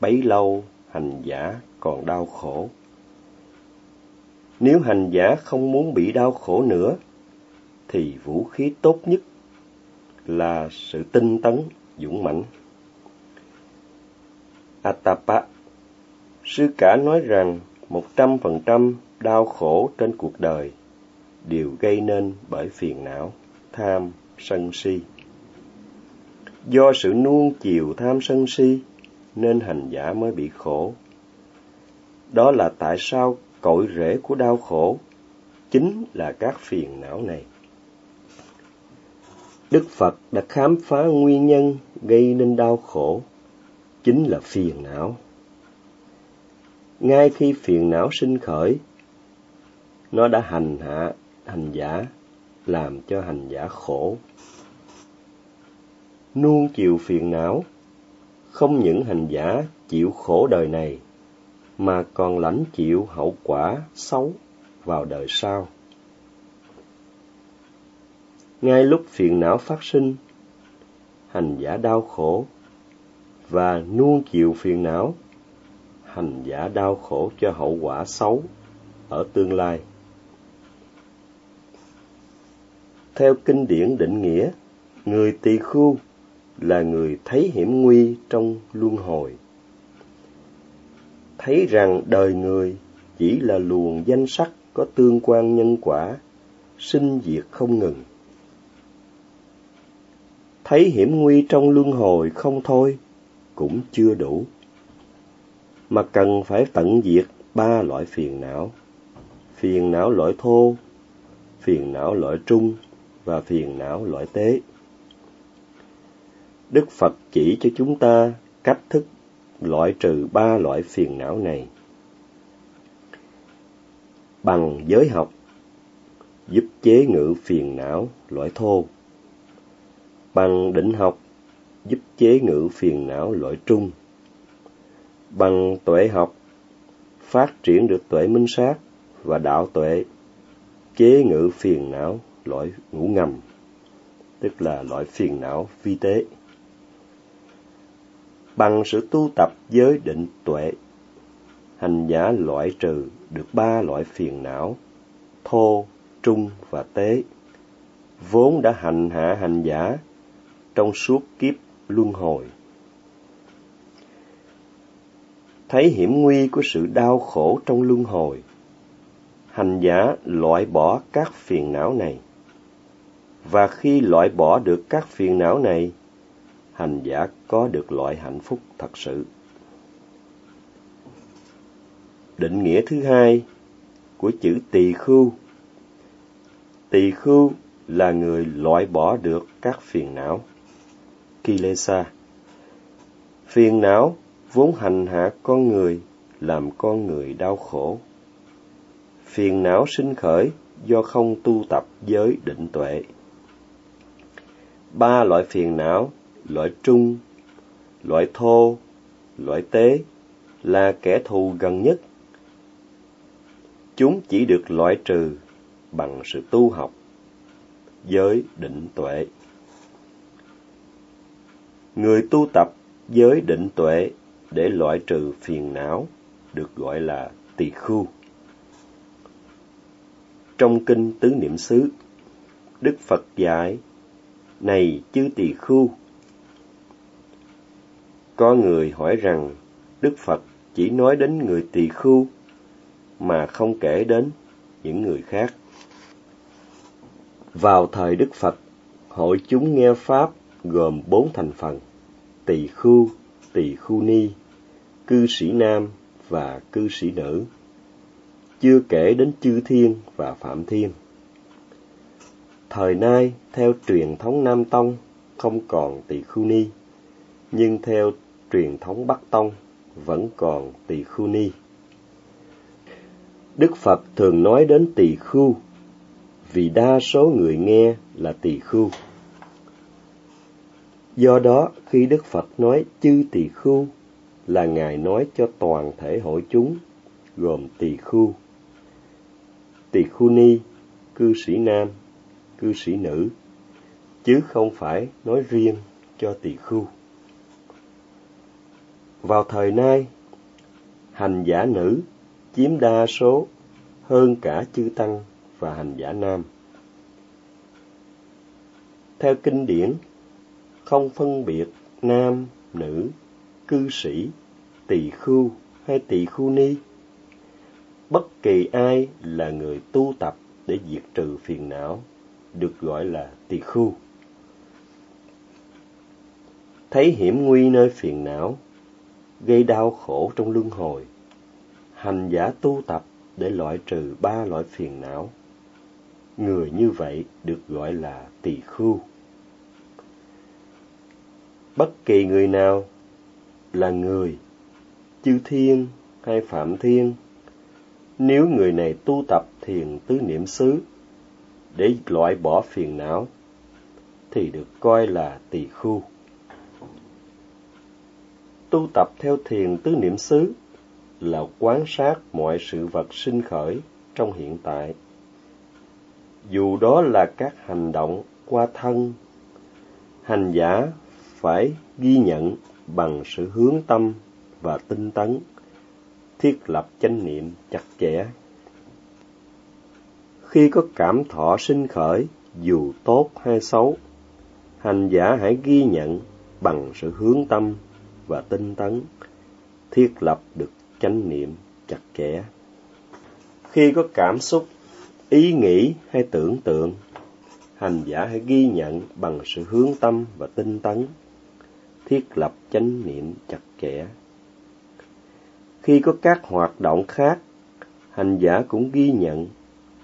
bấy 0.00 0.22
lâu 0.22 0.64
hành 0.90 1.22
giả 1.22 1.60
còn 1.80 2.06
đau 2.06 2.26
khổ. 2.26 2.68
Nếu 4.60 4.80
hành 4.80 5.10
giả 5.10 5.36
không 5.44 5.72
muốn 5.72 5.94
bị 5.94 6.12
đau 6.12 6.32
khổ 6.32 6.62
nữa, 6.62 6.96
thì 7.88 8.14
vũ 8.24 8.44
khí 8.44 8.72
tốt 8.82 8.98
nhất 9.06 9.20
là 10.26 10.68
sự 10.70 11.02
tinh 11.12 11.40
tấn, 11.42 11.62
dũng 11.98 12.22
mãnh. 12.22 12.42
Atapa 14.82 15.42
Sư 16.44 16.68
cả 16.78 16.96
nói 17.04 17.20
rằng 17.20 17.60
một 17.88 18.04
trăm 18.16 18.38
phần 18.38 18.60
trăm 18.66 18.94
đau 19.20 19.46
khổ 19.46 19.90
trên 19.98 20.16
cuộc 20.16 20.40
đời 20.40 20.72
đều 21.48 21.70
gây 21.80 22.00
nên 22.00 22.32
bởi 22.48 22.68
phiền 22.68 23.04
não, 23.04 23.32
tham, 23.72 24.10
sân 24.38 24.70
si. 24.72 25.00
Do 26.68 26.92
sự 26.94 27.14
nuông 27.14 27.54
chiều 27.60 27.94
tham 27.96 28.20
sân 28.22 28.46
si 28.48 28.78
nên 29.36 29.60
hành 29.60 29.88
giả 29.90 30.12
mới 30.12 30.32
bị 30.32 30.50
khổ. 30.56 30.92
Đó 32.32 32.50
là 32.50 32.68
tại 32.78 32.96
sao 32.98 33.38
cội 33.60 33.88
rễ 33.96 34.18
của 34.22 34.34
đau 34.34 34.56
khổ 34.56 34.98
chính 35.70 36.04
là 36.14 36.32
các 36.32 36.60
phiền 36.60 37.00
não 37.00 37.22
này. 37.22 37.44
Đức 39.70 39.86
Phật 39.90 40.18
đã 40.32 40.42
khám 40.48 40.76
phá 40.84 41.02
nguyên 41.02 41.46
nhân 41.46 41.76
gây 42.02 42.34
nên 42.34 42.56
đau 42.56 42.76
khổ, 42.76 43.22
chính 44.04 44.24
là 44.24 44.40
phiền 44.40 44.82
não. 44.82 45.16
Ngay 47.00 47.30
khi 47.30 47.52
phiền 47.52 47.90
não 47.90 48.08
sinh 48.12 48.38
khởi, 48.38 48.78
nó 50.12 50.28
đã 50.28 50.40
hành 50.40 50.78
hạ 50.78 51.12
hành 51.44 51.72
giả, 51.72 52.06
làm 52.66 53.00
cho 53.00 53.20
hành 53.20 53.48
giả 53.48 53.68
khổ. 53.68 54.16
Nuông 56.34 56.68
chiều 56.68 56.98
phiền 56.98 57.30
não, 57.30 57.64
không 58.50 58.80
những 58.80 59.04
hành 59.04 59.26
giả 59.30 59.64
chịu 59.88 60.10
khổ 60.10 60.46
đời 60.46 60.68
này, 60.68 60.98
mà 61.78 62.04
còn 62.14 62.38
lãnh 62.38 62.64
chịu 62.72 63.08
hậu 63.10 63.34
quả 63.42 63.82
xấu 63.94 64.32
vào 64.84 65.04
đời 65.04 65.26
sau. 65.28 65.68
Ngay 68.62 68.84
lúc 68.84 69.04
phiền 69.08 69.40
não 69.40 69.58
phát 69.58 69.82
sinh, 69.82 70.16
hành 71.28 71.56
giả 71.58 71.76
đau 71.76 72.02
khổ 72.02 72.44
và 73.48 73.78
nuông 73.78 74.22
chịu 74.22 74.54
phiền 74.58 74.82
não, 74.82 75.14
hành 76.04 76.42
giả 76.44 76.68
đau 76.68 76.96
khổ 76.96 77.30
cho 77.40 77.50
hậu 77.50 77.78
quả 77.80 78.04
xấu 78.04 78.42
ở 79.08 79.24
tương 79.32 79.52
lai. 79.52 79.80
Theo 83.14 83.34
kinh 83.44 83.66
điển 83.66 83.96
định 83.98 84.22
nghĩa, 84.22 84.50
người 85.04 85.38
tỳ 85.42 85.58
khu 85.58 85.96
là 86.60 86.82
người 86.82 87.18
thấy 87.24 87.50
hiểm 87.54 87.82
nguy 87.82 88.16
trong 88.30 88.56
luân 88.72 88.96
hồi. 88.96 89.34
Thấy 91.38 91.66
rằng 91.70 92.02
đời 92.06 92.34
người 92.34 92.76
chỉ 93.18 93.40
là 93.40 93.58
luồng 93.58 94.02
danh 94.06 94.26
sắc 94.26 94.50
có 94.74 94.86
tương 94.94 95.20
quan 95.20 95.56
nhân 95.56 95.76
quả, 95.80 96.16
sinh 96.78 97.20
diệt 97.24 97.44
không 97.50 97.78
ngừng. 97.78 98.02
Thấy 100.64 100.84
hiểm 100.84 101.20
nguy 101.20 101.46
trong 101.48 101.70
luân 101.70 101.92
hồi 101.92 102.30
không 102.30 102.60
thôi 102.64 102.98
cũng 103.54 103.80
chưa 103.92 104.14
đủ. 104.14 104.44
Mà 105.90 106.02
cần 106.02 106.42
phải 106.44 106.66
tận 106.72 107.00
diệt 107.04 107.24
ba 107.54 107.82
loại 107.82 108.04
phiền 108.04 108.40
não. 108.40 108.72
Phiền 109.54 109.90
não 109.90 110.10
loại 110.10 110.32
thô 110.38 110.76
phiền 111.60 111.92
não 111.92 112.14
loại 112.14 112.36
trung 112.46 112.74
và 113.24 113.40
phiền 113.40 113.78
não 113.78 114.04
loại 114.04 114.26
tế 114.32 114.60
đức 116.70 116.90
phật 116.90 117.14
chỉ 117.32 117.58
cho 117.60 117.70
chúng 117.76 117.98
ta 117.98 118.32
cách 118.64 118.80
thức 118.88 119.04
loại 119.60 119.94
trừ 120.00 120.26
ba 120.32 120.58
loại 120.58 120.82
phiền 120.82 121.18
não 121.18 121.38
này. 121.38 121.66
Bằng 124.42 124.80
giới 124.86 125.08
học, 125.08 125.32
giúp 126.48 126.64
chế 126.82 127.06
ngự 127.06 127.34
phiền 127.42 127.76
não 127.76 128.08
loại 128.28 128.50
thô. 128.54 128.84
Bằng 130.34 130.72
định 130.72 130.92
học, 130.92 131.18
giúp 131.84 131.98
chế 132.16 132.40
ngự 132.40 132.68
phiền 132.72 133.06
não 133.06 133.32
loại 133.32 133.56
trung. 133.66 133.90
Bằng 135.30 135.76
tuệ 135.84 136.08
học, 136.08 136.34
phát 137.20 137.62
triển 137.62 137.86
được 137.86 138.02
tuệ 138.08 138.26
minh 138.26 138.46
sát 138.48 138.74
và 139.24 139.38
đạo 139.38 139.68
tuệ, 139.72 140.04
chế 140.96 141.24
ngự 141.24 141.50
phiền 141.54 141.90
não 141.90 142.20
loại 142.44 142.72
ngủ 142.92 143.08
ngầm, 143.08 143.32
tức 144.40 144.62
là 144.62 144.82
loại 144.82 145.04
phiền 145.04 145.40
não 145.40 145.68
vi 145.82 145.94
tế 145.94 146.24
bằng 148.56 148.82
sự 148.84 149.08
tu 149.10 149.30
tập 149.36 149.52
giới 149.70 149.98
định 150.04 150.26
tuệ 150.44 150.72
hành 151.76 152.06
giả 152.06 152.32
loại 152.32 152.74
trừ 152.78 153.06
được 153.30 153.46
ba 153.52 153.82
loại 153.82 154.04
phiền 154.04 154.42
não 154.42 154.76
thô 155.44 155.86
trung 156.22 156.50
và 156.70 156.84
tế, 156.94 157.22
vốn 158.30 158.62
đã 158.62 158.72
hành 158.72 159.10
hạ 159.10 159.36
hành 159.40 159.62
giả 159.62 159.96
trong 160.74 160.92
suốt 160.94 161.22
kiếp 161.38 161.54
luân 161.88 162.12
hồi. 162.12 162.44
Thấy 165.68 165.88
hiểm 165.88 166.22
nguy 166.22 166.48
của 166.48 166.62
sự 166.64 166.86
đau 166.86 167.18
khổ 167.18 167.60
trong 167.66 167.82
luân 167.82 168.04
hồi, 168.04 168.42
hành 169.50 169.80
giả 169.80 170.16
loại 170.24 170.66
bỏ 170.66 171.00
các 171.12 171.34
phiền 171.34 171.72
não 171.72 171.94
này. 171.94 172.18
Và 173.50 173.66
khi 173.66 174.00
loại 174.00 174.28
bỏ 174.28 174.58
được 174.58 174.82
các 174.88 175.08
phiền 175.08 175.38
não 175.38 175.58
này, 175.58 175.92
hành 176.80 177.00
giả 177.02 177.26
có 177.48 177.68
được 177.68 177.92
loại 177.92 178.16
hạnh 178.16 178.40
phúc 178.40 178.58
thật 178.78 178.98
sự. 178.98 179.24
Định 182.38 182.64
nghĩa 182.64 182.82
thứ 182.86 183.02
hai 183.02 183.44
của 184.16 184.32
chữ 184.40 184.58
tỳ 184.70 184.92
khưu. 184.92 185.32
Tỳ 186.90 187.10
khưu 187.10 187.52
là 187.88 188.12
người 188.12 188.44
loại 188.44 188.86
bỏ 188.86 189.16
được 189.16 189.46
các 189.60 189.82
phiền 189.82 190.14
não. 190.14 190.44
Kilesa 191.44 192.04
Phiền 193.46 193.80
não 193.80 194.16
vốn 194.52 194.74
hành 194.74 195.06
hạ 195.06 195.30
con 195.42 195.68
người, 195.68 196.00
làm 196.40 196.70
con 196.78 197.06
người 197.06 197.34
đau 197.34 197.56
khổ. 197.56 197.98
Phiền 199.24 199.62
não 199.62 199.84
sinh 199.88 200.14
khởi 200.14 200.50
do 200.86 201.02
không 201.02 201.36
tu 201.42 201.64
tập 201.68 201.86
giới 202.06 202.36
định 202.44 202.68
tuệ. 202.72 203.02
Ba 204.92 205.24
loại 205.24 205.44
phiền 205.44 205.76
não, 205.76 206.10
loại 206.52 206.72
trung, 206.82 207.18
loại 208.02 208.28
thô, 208.34 208.78
loại 209.38 209.62
tế 209.70 209.98
là 210.62 210.92
kẻ 211.02 211.20
thù 211.24 211.54
gần 211.58 211.82
nhất. 211.82 212.00
Chúng 213.96 214.20
chỉ 214.28 214.44
được 214.44 214.70
loại 214.70 214.98
trừ 215.04 215.36
bằng 215.92 216.20
sự 216.24 216.42
tu 216.50 216.70
học 216.70 216.92
giới 218.04 218.44
định 218.56 218.88
tuệ. 218.94 219.26
Người 221.96 222.26
tu 222.30 222.46
tập 222.52 222.72
giới 223.08 223.40
định 223.40 223.68
tuệ 223.74 224.10
để 224.50 224.68
loại 224.68 225.00
trừ 225.06 225.32
phiền 225.40 225.72
não 225.72 226.08
được 226.52 226.76
gọi 226.76 227.00
là 227.00 227.30
tỳ 227.56 227.70
khưu 227.70 228.06
trong 230.58 230.84
kinh 230.84 231.12
tứ 231.20 231.34
niệm 231.34 231.58
xứ 231.58 231.88
đức 232.80 232.96
phật 233.00 233.24
dạy 233.36 233.78
này 234.60 235.02
chư 235.12 235.28
tỳ 235.34 235.54
khưu 235.58 235.90
có 238.40 238.54
người 238.54 238.90
hỏi 238.90 239.16
rằng 239.16 239.50
đức 240.00 240.14
phật 240.18 240.42
chỉ 240.74 240.90
nói 240.90 241.16
đến 241.16 241.46
người 241.46 241.66
tỳ 241.72 241.88
khưu 241.88 242.26
mà 243.18 243.46
không 243.46 243.78
kể 243.78 244.04
đến 244.04 244.30
những 244.82 245.02
người 245.02 245.22
khác. 245.22 245.54
Vào 247.54 247.86
thời 247.86 248.16
Đức 248.16 248.34
Phật, 248.34 248.58
hội 249.08 249.40
chúng 249.48 249.74
nghe 249.74 249.94
Pháp 249.94 250.30
gồm 250.64 251.00
bốn 251.06 251.28
thành 251.34 251.52
phần, 251.52 251.78
tỳ 252.44 252.66
khưu, 252.66 253.08
tỳ 253.52 253.74
khưu 253.74 254.02
ni, 254.02 254.30
cư 255.06 255.26
sĩ 255.28 255.52
nam 255.52 255.88
và 256.28 256.60
cư 256.72 256.88
sĩ 256.90 257.10
nữ, 257.10 257.44
chưa 258.60 258.80
kể 258.88 259.14
đến 259.14 259.32
chư 259.40 259.60
thiên 259.64 259.94
và 260.16 260.34
phạm 260.34 260.64
thiên. 260.64 260.90
Thời 262.70 262.94
nay, 262.94 263.32
theo 263.52 263.72
truyền 263.86 264.16
thống 264.16 264.44
Nam 264.44 264.64
Tông, 264.64 264.96
không 265.36 265.60
còn 265.68 266.00
tỳ 266.06 266.22
khưu 266.22 266.44
ni, 266.44 266.66
nhưng 267.52 267.78
theo 267.82 268.12
truyền 268.52 268.78
thống 268.78 269.06
Bắc 269.06 269.20
Tông, 269.30 269.50
vẫn 270.04 270.28
còn 270.36 270.72
tỳ 270.86 271.02
khưu 271.02 271.26
ni. 271.26 271.50
Đức 273.56 273.76
Phật 273.76 274.00
thường 274.16 274.42
nói 274.42 274.64
đến 274.64 274.92
tỳ 274.94 275.16
khưu, 275.20 275.56
vì 276.52 276.68
đa 276.68 277.00
số 277.00 277.32
người 277.36 277.56
nghe 277.56 277.94
là 278.14 278.32
tỳ 278.32 278.58
khưu. 278.58 278.90
Do 281.16 281.38
đó, 281.38 281.68
khi 281.86 282.06
Đức 282.06 282.24
Phật 282.24 282.48
nói 282.58 282.84
chư 283.00 283.24
tỳ 283.30 283.48
khưu, 283.54 283.86
là 284.46 284.64
Ngài 284.64 284.96
nói 284.96 285.26
cho 285.36 285.48
toàn 285.58 285.92
thể 285.96 286.18
hội 286.18 286.42
chúng, 286.48 286.76
gồm 287.36 287.66
tỳ 287.78 287.96
khưu, 287.96 288.34
tỳ 289.90 290.02
khưu 290.12 290.30
ni, 290.30 290.58
cư 291.14 291.32
sĩ 291.46 291.56
nam, 291.56 291.88
cư 292.58 292.72
sĩ 292.72 292.96
nữ, 292.96 293.28
chứ 294.24 294.40
không 294.46 294.70
phải 294.70 295.08
nói 295.24 295.42
riêng 295.48 295.76
cho 296.18 296.36
tỳ 296.42 296.56
khưu. 296.56 296.86
Vào 299.22 299.44
thời 299.44 299.72
nay, 299.72 300.06
hành 301.12 301.44
giả 301.44 301.64
nữ 301.64 302.00
chiếm 302.56 302.80
đa 302.80 303.06
số 303.06 303.46
hơn 304.02 304.36
cả 304.36 304.64
chư 304.72 304.88
tăng 304.96 305.24
và 305.58 305.74
hành 305.74 305.94
giả 305.96 306.12
nam. 306.12 306.42
Theo 309.18 309.34
kinh 309.34 309.66
điển, 309.66 309.94
không 310.84 311.10
phân 311.10 311.44
biệt 311.44 311.66
nam, 312.02 312.46
nữ, 312.74 313.08
cư 313.68 313.88
sĩ, 313.90 314.28
tỳ 314.86 315.10
khưu 315.10 315.50
hay 315.86 315.98
tỳ 315.98 316.26
khưu 316.26 316.50
ni. 316.50 316.74
Bất 318.10 318.42
kỳ 318.42 318.68
ai 318.72 319.08
là 319.22 319.50
người 319.50 319.80
tu 319.92 320.14
tập 320.18 320.36
để 320.66 320.78
diệt 320.90 321.02
trừ 321.14 321.36
phiền 321.36 321.68
não, 321.68 322.02
được 322.54 322.80
gọi 322.80 323.04
là 323.04 323.30
tỳ 323.48 323.60
khưu. 323.60 323.94
Thấy 326.90 327.10
hiểm 327.10 327.44
nguy 327.44 327.70
nơi 327.70 327.90
phiền 327.90 328.24
não, 328.24 328.58
gây 329.46 329.62
đau 329.62 329.90
khổ 329.90 330.32
trong 330.36 330.50
luân 330.50 330.70
hồi, 330.70 331.04
hành 331.94 332.28
giả 332.28 332.52
tu 332.60 332.82
tập 332.86 333.04
để 333.36 333.50
loại 333.50 333.78
trừ 333.86 334.14
ba 334.20 334.44
loại 334.44 334.64
phiền 334.64 335.00
não. 335.00 335.30
Người 336.36 336.70
như 336.70 336.90
vậy 336.90 337.24
được 337.44 337.60
gọi 337.68 337.92
là 337.92 338.26
tỳ 338.42 338.60
khưu. 338.66 339.00
Bất 341.76 342.04
kỳ 342.04 342.24
người 342.24 342.46
nào 342.46 342.84
là 343.72 343.90
người, 343.90 344.38
chư 345.22 345.38
thiên 345.44 345.86
hay 346.22 346.40
phạm 346.40 346.76
thiên, 346.76 347.14
nếu 348.18 348.48
người 348.48 348.72
này 348.72 348.94
tu 349.04 349.24
tập 349.28 349.46
thiền 349.60 349.98
tứ 350.06 350.20
niệm 350.20 350.46
xứ 350.46 350.80
để 351.76 351.94
loại 352.06 352.34
bỏ 352.34 352.60
phiền 352.60 352.96
não, 352.96 353.28
thì 354.30 354.50
được 354.50 354.66
coi 354.80 355.06
là 355.06 355.38
tỳ 355.50 355.66
khưu. 355.66 356.02
Tu 358.70 358.88
tập 358.94 359.10
theo 359.18 359.36
thiền 359.44 359.76
tứ 359.76 359.96
niệm 359.96 360.18
xứ 360.18 360.52
là 361.20 361.42
quan 361.58 361.84
sát 361.86 362.14
mọi 362.32 362.58
sự 362.60 362.86
vật 362.86 363.14
sinh 363.14 363.42
khởi 363.42 363.80
trong 364.14 364.32
hiện 364.32 364.58
tại. 364.62 364.94
Dù 366.50 366.76
đó 366.76 367.02
là 367.02 367.26
các 367.36 367.54
hành 367.66 367.92
động 367.92 368.22
qua 368.46 368.66
thân, 368.74 369.12
hành 370.22 370.52
giả 370.52 370.86
phải 371.34 371.72
ghi 371.98 372.18
nhận 372.18 372.56
bằng 372.86 373.22
sự 373.24 373.50
hướng 373.50 373.82
tâm 373.86 374.14
và 374.62 374.78
tinh 374.88 375.10
tấn, 375.10 375.38
thiết 376.38 376.58
lập 376.66 376.88
chánh 377.00 377.24
niệm 377.24 377.50
chặt 377.70 377.82
chẽ. 378.00 378.26
Khi 380.46 380.68
có 380.68 380.82
cảm 380.94 381.24
thọ 381.24 381.56
sinh 381.58 381.86
khởi, 381.86 382.26
dù 382.62 382.92
tốt 383.04 383.30
hay 383.42 383.60
xấu, 383.60 383.96
hành 384.78 385.08
giả 385.08 385.36
hãy 385.40 385.58
ghi 385.64 385.84
nhận 385.84 386.20
bằng 386.60 386.90
sự 386.94 387.10
hướng 387.10 387.46
tâm 387.46 387.74
và 388.30 388.40
tinh 388.40 388.74
tấn, 388.74 389.00
thiết 389.90 390.12
lập 390.20 390.40
được 390.54 390.70
chánh 391.00 391.28
niệm 391.28 391.54
chặt 391.86 391.98
chẽ. 392.16 392.42
Khi 393.70 393.92
có 393.92 394.08
cảm 394.14 394.38
xúc, 394.38 394.66
ý 395.28 395.52
nghĩ 395.52 395.94
hay 396.08 396.22
tưởng 396.30 396.56
tượng, 396.64 396.94
hành 397.76 398.02
giả 398.06 398.24
hãy 398.24 398.40
ghi 398.46 398.66
nhận 398.68 399.00
bằng 399.14 399.38
sự 399.44 399.64
hướng 399.64 399.90
tâm 400.00 400.24
và 400.38 400.46
tinh 400.46 400.78
tấn, 400.78 401.06
thiết 402.04 402.38
lập 402.38 402.52
chánh 402.72 403.06
niệm 403.06 403.34
chặt 403.48 403.60
chẽ. 403.82 404.06
Khi 405.82 406.00
có 406.00 406.14
các 406.22 406.40
hoạt 406.42 406.80
động 406.80 407.04
khác, 407.08 407.38
hành 408.10 408.38
giả 408.38 408.62
cũng 408.68 408.90
ghi 408.92 409.10
nhận 409.10 409.46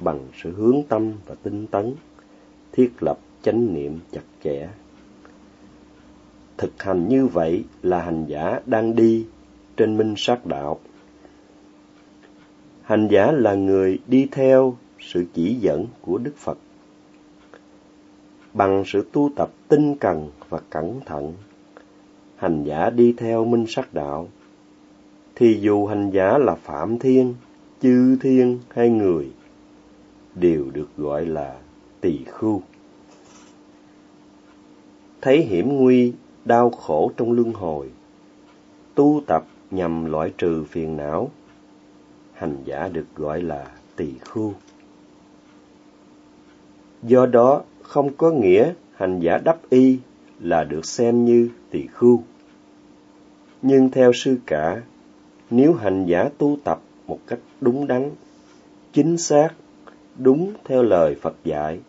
bằng 0.01 0.21
sự 0.43 0.53
hướng 0.53 0.83
tâm 0.89 1.13
và 1.27 1.35
tinh 1.43 1.67
tấn, 1.67 1.95
thiết 2.73 2.91
lập 3.01 3.19
chánh 3.43 3.75
niệm 3.75 3.99
chặt 4.13 4.25
chẽ. 4.45 4.69
Thực 6.59 6.83
hành 6.83 7.09
như 7.09 7.27
vậy 7.27 7.65
là 7.83 8.03
hành 8.03 8.27
giả 8.27 8.61
đang 8.67 8.97
đi 8.97 9.27
trên 9.77 9.97
minh 9.97 10.15
sát 10.17 10.47
đạo. 10.47 10.81
Hành 12.83 13.09
giả 13.09 13.33
là 13.33 13.55
người 13.55 13.99
đi 14.07 14.27
theo 14.31 14.77
sự 15.01 15.25
chỉ 15.35 15.57
dẫn 15.61 15.87
của 16.01 16.19
Đức 16.19 16.37
Phật. 16.37 16.59
Bằng 18.55 18.83
sự 18.87 19.07
tu 19.13 19.31
tập 19.37 19.51
tinh 19.69 19.97
cần 19.97 20.31
và 20.49 20.61
cẩn 20.71 21.01
thận, 21.07 21.33
hành 22.37 22.65
giả 22.65 22.91
đi 22.91 23.15
theo 23.17 23.45
minh 23.45 23.65
sát 23.69 23.95
đạo, 23.95 24.29
thì 25.35 25.59
dù 25.61 25.87
hành 25.87 26.11
giả 26.11 26.39
là 26.39 26.55
phạm 26.55 26.99
thiên, 26.99 27.35
chư 27.83 28.17
thiên 28.21 28.59
hay 28.69 28.91
người, 28.91 29.31
đều 30.35 30.65
được 30.71 30.89
gọi 30.97 31.27
là 31.27 31.57
tỳ 32.01 32.19
khưu. 32.25 32.63
Thấy 35.21 35.43
hiểm 35.43 35.77
nguy, 35.77 36.13
đau 36.47 36.71
khổ 36.71 37.13
trong 37.17 37.33
luân 37.33 37.53
hồi, 37.53 37.89
tu 38.95 39.23
tập 39.27 39.45
nhằm 39.71 40.05
loại 40.05 40.33
trừ 40.39 40.65
phiền 40.65 40.97
não, 40.97 41.31
hành 42.33 42.57
giả 42.65 42.89
được 42.89 43.07
gọi 43.17 43.43
là 43.43 43.71
tỳ 43.97 44.15
khưu. 44.21 44.53
Do 47.03 47.27
đó, 47.27 47.63
không 47.83 48.17
có 48.17 48.31
nghĩa 48.31 48.73
hành 48.95 49.21
giả 49.21 49.39
đắp 49.45 49.71
y 49.71 49.99
là 50.41 50.65
được 50.65 50.87
xem 50.87 51.25
như 51.25 51.49
tỳ 51.71 51.87
khưu. 51.87 52.23
Nhưng 53.63 53.91
theo 53.91 54.13
sư 54.13 54.39
cả, 54.47 54.83
nếu 55.51 55.75
hành 55.75 56.07
giả 56.07 56.29
tu 56.39 56.57
tập 56.65 56.81
một 57.07 57.19
cách 57.27 57.39
đúng 57.61 57.87
đắn, 57.87 58.11
chính 58.93 59.19
xác, 59.19 59.49
đúng 60.19 60.53
theo 60.65 60.83
lời 60.83 61.17
Phật 61.21 61.37
dạy, 61.45 61.81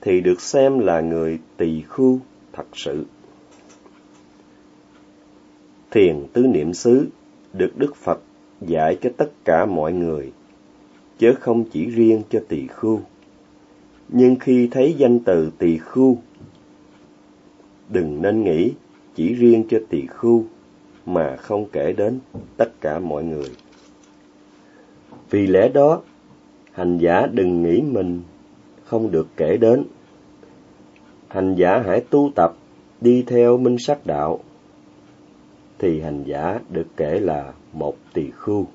thì 0.00 0.20
được 0.20 0.40
xem 0.40 0.78
là 0.78 1.00
người 1.00 1.38
tỳ 1.56 1.82
khưu 1.88 2.18
thật 2.52 2.66
sự. 2.72 3.04
Thiền 5.92 6.26
tứ 6.32 6.46
niệm 6.46 6.74
xứ 6.74 7.06
được 7.52 7.72
Đức 7.76 7.96
Phật 7.96 8.20
dạy 8.60 8.98
cho 9.02 9.10
tất 9.16 9.30
cả 9.44 9.66
mọi 9.66 9.92
người, 9.92 10.32
chứ 11.18 11.34
không 11.40 11.64
chỉ 11.64 11.86
riêng 11.86 12.22
cho 12.30 12.40
tỳ 12.48 12.66
khưu. 12.66 13.00
Nhưng 14.08 14.36
khi 14.36 14.68
thấy 14.70 14.94
danh 14.98 15.18
từ 15.18 15.50
tỳ 15.58 15.78
khưu, 15.78 16.18
đừng 17.88 18.22
nên 18.22 18.44
nghĩ 18.44 18.72
chỉ 19.14 19.34
riêng 19.34 19.64
cho 19.68 19.78
tỳ 19.88 20.06
khưu 20.06 20.44
mà 21.06 21.36
không 21.36 21.66
kể 21.72 21.92
đến 21.92 22.18
tất 22.56 22.80
cả 22.80 22.98
mọi 22.98 23.24
người. 23.24 23.50
Vì 25.30 25.46
lẽ 25.46 25.68
đó, 25.68 26.00
hành 26.72 26.98
giả 26.98 27.26
đừng 27.32 27.62
nghĩ 27.62 27.82
mình 27.82 28.22
không 28.84 29.10
được 29.10 29.28
kể 29.36 29.56
đến. 29.56 29.84
Hành 31.28 31.54
giả 31.54 31.82
hãy 31.86 32.00
tu 32.10 32.30
tập 32.34 32.56
đi 33.00 33.24
theo 33.26 33.58
minh 33.58 33.76
sắc 33.78 34.06
đạo, 34.06 34.40
thì 35.82 36.00
hành 36.00 36.24
giả 36.24 36.60
được 36.70 36.86
kể 36.96 37.20
là 37.20 37.52
một 37.72 37.96
tỳ 38.12 38.30
khưu. 38.30 38.66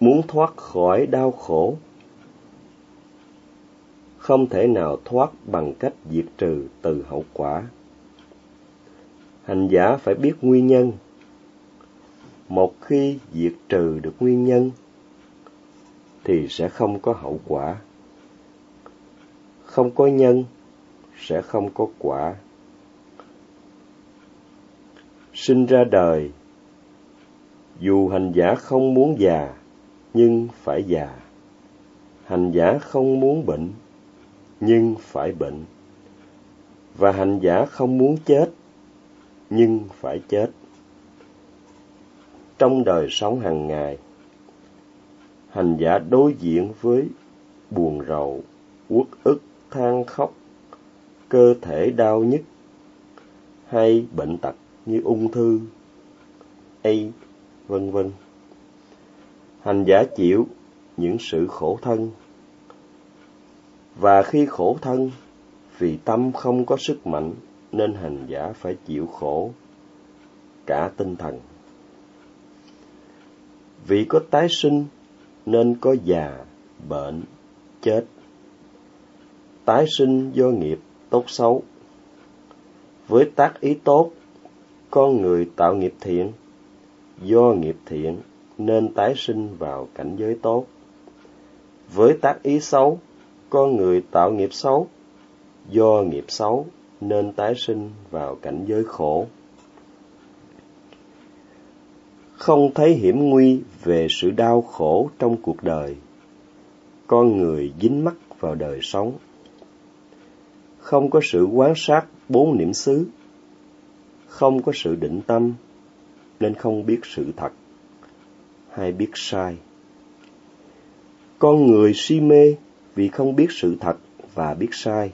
Muốn 0.00 0.22
thoát 0.28 0.56
khỏi 0.56 1.06
đau 1.06 1.32
khổ, 1.32 1.76
không 4.18 4.48
thể 4.48 4.66
nào 4.66 4.98
thoát 5.04 5.30
bằng 5.46 5.74
cách 5.78 5.92
diệt 6.10 6.24
trừ 6.38 6.66
từ 6.82 7.04
hậu 7.08 7.24
quả. 7.32 7.62
Hành 9.44 9.68
giả 9.68 9.96
phải 9.96 10.14
biết 10.14 10.34
nguyên 10.42 10.66
nhân. 10.66 10.92
Một 12.48 12.74
khi 12.80 13.18
diệt 13.32 13.54
trừ 13.68 13.98
được 14.02 14.14
nguyên 14.20 14.44
nhân, 14.44 14.70
thì 16.24 16.48
sẽ 16.48 16.68
không 16.68 17.00
có 17.00 17.12
hậu 17.12 17.40
quả. 17.48 17.76
Không 19.64 19.90
có 19.90 20.06
nhân, 20.06 20.44
sẽ 21.20 21.42
không 21.42 21.70
có 21.74 21.86
quả. 21.98 22.34
Sinh 25.38 25.66
ra 25.66 25.84
đời, 25.84 26.30
dù 27.80 28.08
hành 28.08 28.32
giả 28.32 28.54
không 28.54 28.94
muốn 28.94 29.16
già, 29.18 29.54
nhưng 30.14 30.48
phải 30.62 30.82
già. 30.82 31.14
Hành 32.24 32.50
giả 32.50 32.78
không 32.78 33.20
muốn 33.20 33.46
bệnh, 33.46 33.68
nhưng 34.60 34.94
phải 35.00 35.32
bệnh. 35.32 35.64
Và 36.96 37.12
hành 37.12 37.38
giả 37.38 37.66
không 37.66 37.98
muốn 37.98 38.16
chết, 38.24 38.50
nhưng 39.50 39.80
phải 40.00 40.20
chết. 40.28 40.46
Trong 42.58 42.84
đời 42.84 43.06
sống 43.10 43.40
hàng 43.40 43.66
ngày, 43.66 43.98
hành 45.50 45.76
giả 45.76 45.98
đối 45.98 46.34
diện 46.38 46.72
với 46.80 47.08
buồn 47.70 48.00
rầu, 48.08 48.42
uất 48.88 49.06
ức, 49.24 49.40
than 49.70 50.04
khóc, 50.04 50.34
cơ 51.28 51.54
thể 51.62 51.90
đau 51.90 52.20
nhức 52.20 52.42
hay 53.66 54.06
bệnh 54.16 54.38
tật 54.38 54.54
như 54.86 55.00
ung 55.04 55.30
thư, 55.30 55.60
AIDS, 56.82 57.14
vân 57.68 57.90
vân. 57.90 58.10
Hành 59.60 59.84
giả 59.84 60.04
chịu 60.16 60.46
những 60.96 61.16
sự 61.20 61.46
khổ 61.46 61.78
thân. 61.82 62.10
Và 63.96 64.22
khi 64.22 64.46
khổ 64.46 64.78
thân, 64.82 65.10
vì 65.78 65.98
tâm 66.04 66.32
không 66.32 66.66
có 66.66 66.76
sức 66.76 67.06
mạnh 67.06 67.32
nên 67.72 67.94
hành 67.94 68.26
giả 68.28 68.52
phải 68.52 68.76
chịu 68.86 69.06
khổ 69.06 69.50
cả 70.66 70.90
tinh 70.96 71.16
thần. 71.16 71.40
Vì 73.86 74.04
có 74.04 74.20
tái 74.30 74.46
sinh 74.50 74.84
nên 75.46 75.76
có 75.80 75.96
già, 76.04 76.44
bệnh, 76.88 77.22
chết. 77.82 78.04
Tái 79.64 79.84
sinh 79.98 80.30
do 80.34 80.46
nghiệp 80.46 80.78
tốt 81.10 81.24
xấu. 81.26 81.62
Với 83.08 83.30
tác 83.36 83.60
ý 83.60 83.74
tốt, 83.84 84.10
con 84.96 85.22
người 85.22 85.48
tạo 85.56 85.74
nghiệp 85.74 85.94
thiện, 86.00 86.32
do 87.22 87.54
nghiệp 87.58 87.76
thiện 87.86 88.16
nên 88.58 88.94
tái 88.94 89.14
sinh 89.16 89.56
vào 89.58 89.88
cảnh 89.94 90.16
giới 90.18 90.36
tốt. 90.42 90.64
Với 91.94 92.12
tác 92.20 92.42
ý 92.42 92.60
xấu, 92.60 92.98
con 93.50 93.76
người 93.76 94.02
tạo 94.10 94.30
nghiệp 94.32 94.52
xấu, 94.52 94.86
do 95.68 96.02
nghiệp 96.02 96.24
xấu 96.28 96.66
nên 97.00 97.32
tái 97.32 97.54
sinh 97.56 97.90
vào 98.10 98.34
cảnh 98.34 98.64
giới 98.68 98.84
khổ. 98.84 99.26
Không 102.32 102.70
thấy 102.74 102.92
hiểm 102.94 103.30
nguy 103.30 103.60
về 103.84 104.06
sự 104.10 104.30
đau 104.30 104.62
khổ 104.62 105.10
trong 105.18 105.36
cuộc 105.42 105.62
đời, 105.62 105.96
con 107.06 107.36
người 107.36 107.72
dính 107.80 108.04
mắc 108.04 108.14
vào 108.40 108.54
đời 108.54 108.78
sống. 108.82 109.12
Không 110.78 111.10
có 111.10 111.20
sự 111.22 111.44
quán 111.44 111.72
sát 111.76 112.06
bốn 112.28 112.58
niệm 112.58 112.72
xứ, 112.72 113.06
không 114.36 114.62
có 114.62 114.72
sự 114.74 114.96
định 114.96 115.20
tâm, 115.26 115.52
nên 116.40 116.54
không 116.54 116.86
biết 116.86 117.00
sự 117.04 117.32
thật 117.36 117.52
hay 118.70 118.92
biết 118.92 119.10
sai. 119.14 119.56
Con 121.38 121.66
người 121.66 121.92
si 121.94 122.20
mê 122.20 122.54
vì 122.94 123.08
không 123.08 123.36
biết 123.36 123.46
sự 123.50 123.76
thật 123.80 123.96
và 124.34 124.54
biết 124.54 124.68
sai 124.72 125.12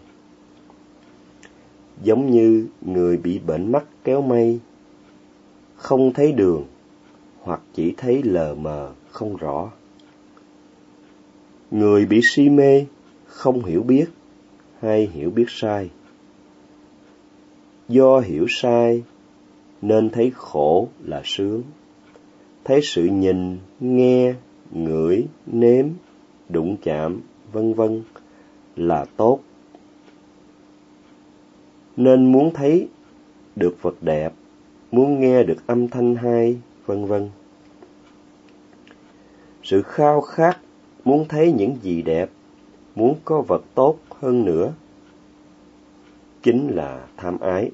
giống 2.03 2.31
như 2.31 2.67
người 2.81 3.17
bị 3.17 3.39
bệnh 3.39 3.73
mắt 3.73 3.85
kéo 4.05 4.23
mây, 4.23 4.59
không 5.77 6.13
thấy 6.13 6.33
đường 6.33 6.65
hoặc 7.41 7.61
chỉ 7.75 7.95
thấy 7.97 8.23
lờ 8.23 8.55
mờ 8.55 8.93
không 9.11 9.37
rõ. 9.37 9.71
Người 11.71 12.07
bị 12.07 12.21
si 12.23 12.49
mê 12.49 12.87
không 13.27 13.65
hiểu 13.65 13.83
biết 13.83 14.07
hay 14.81 15.11
hiểu 15.13 15.31
biết 15.31 15.47
sai. 15.49 15.91
Do 17.89 18.21
hiểu 18.21 18.47
sai 18.49 19.03
nên 19.83 20.11
thấy 20.11 20.33
khổ 20.35 20.88
là 21.05 21.23
sướng, 21.25 21.62
thấy 22.64 22.81
sự 22.83 23.05
nhìn, 23.05 23.59
nghe, 23.81 24.35
ngửi, 24.71 25.27
nếm, 25.47 25.87
đụng 26.49 26.77
chạm, 26.83 27.21
vân 27.53 27.75
vân 27.75 28.03
là 28.77 29.05
tốt 29.16 29.40
nên 31.97 32.33
muốn 32.33 32.51
thấy 32.55 32.88
được 33.57 33.83
vật 33.83 33.95
đẹp, 34.01 34.33
muốn 34.90 35.21
nghe 35.21 35.42
được 35.42 35.66
âm 35.66 35.88
thanh 35.88 36.14
hay, 36.14 36.59
vân 36.87 37.05
vân. 37.05 37.31
Sự 39.62 39.83
khao 39.83 40.21
khát 40.21 40.59
muốn 41.05 41.29
thấy 41.29 41.53
những 41.53 41.77
gì 41.83 42.03
đẹp, 42.03 42.31
muốn 42.95 43.16
có 43.25 43.42
vật 43.49 43.62
tốt 43.75 43.99
hơn 44.21 44.45
nữa, 44.45 44.73
chính 46.42 46.68
là 46.68 47.07
tham 47.16 47.38
ái. 47.40 47.71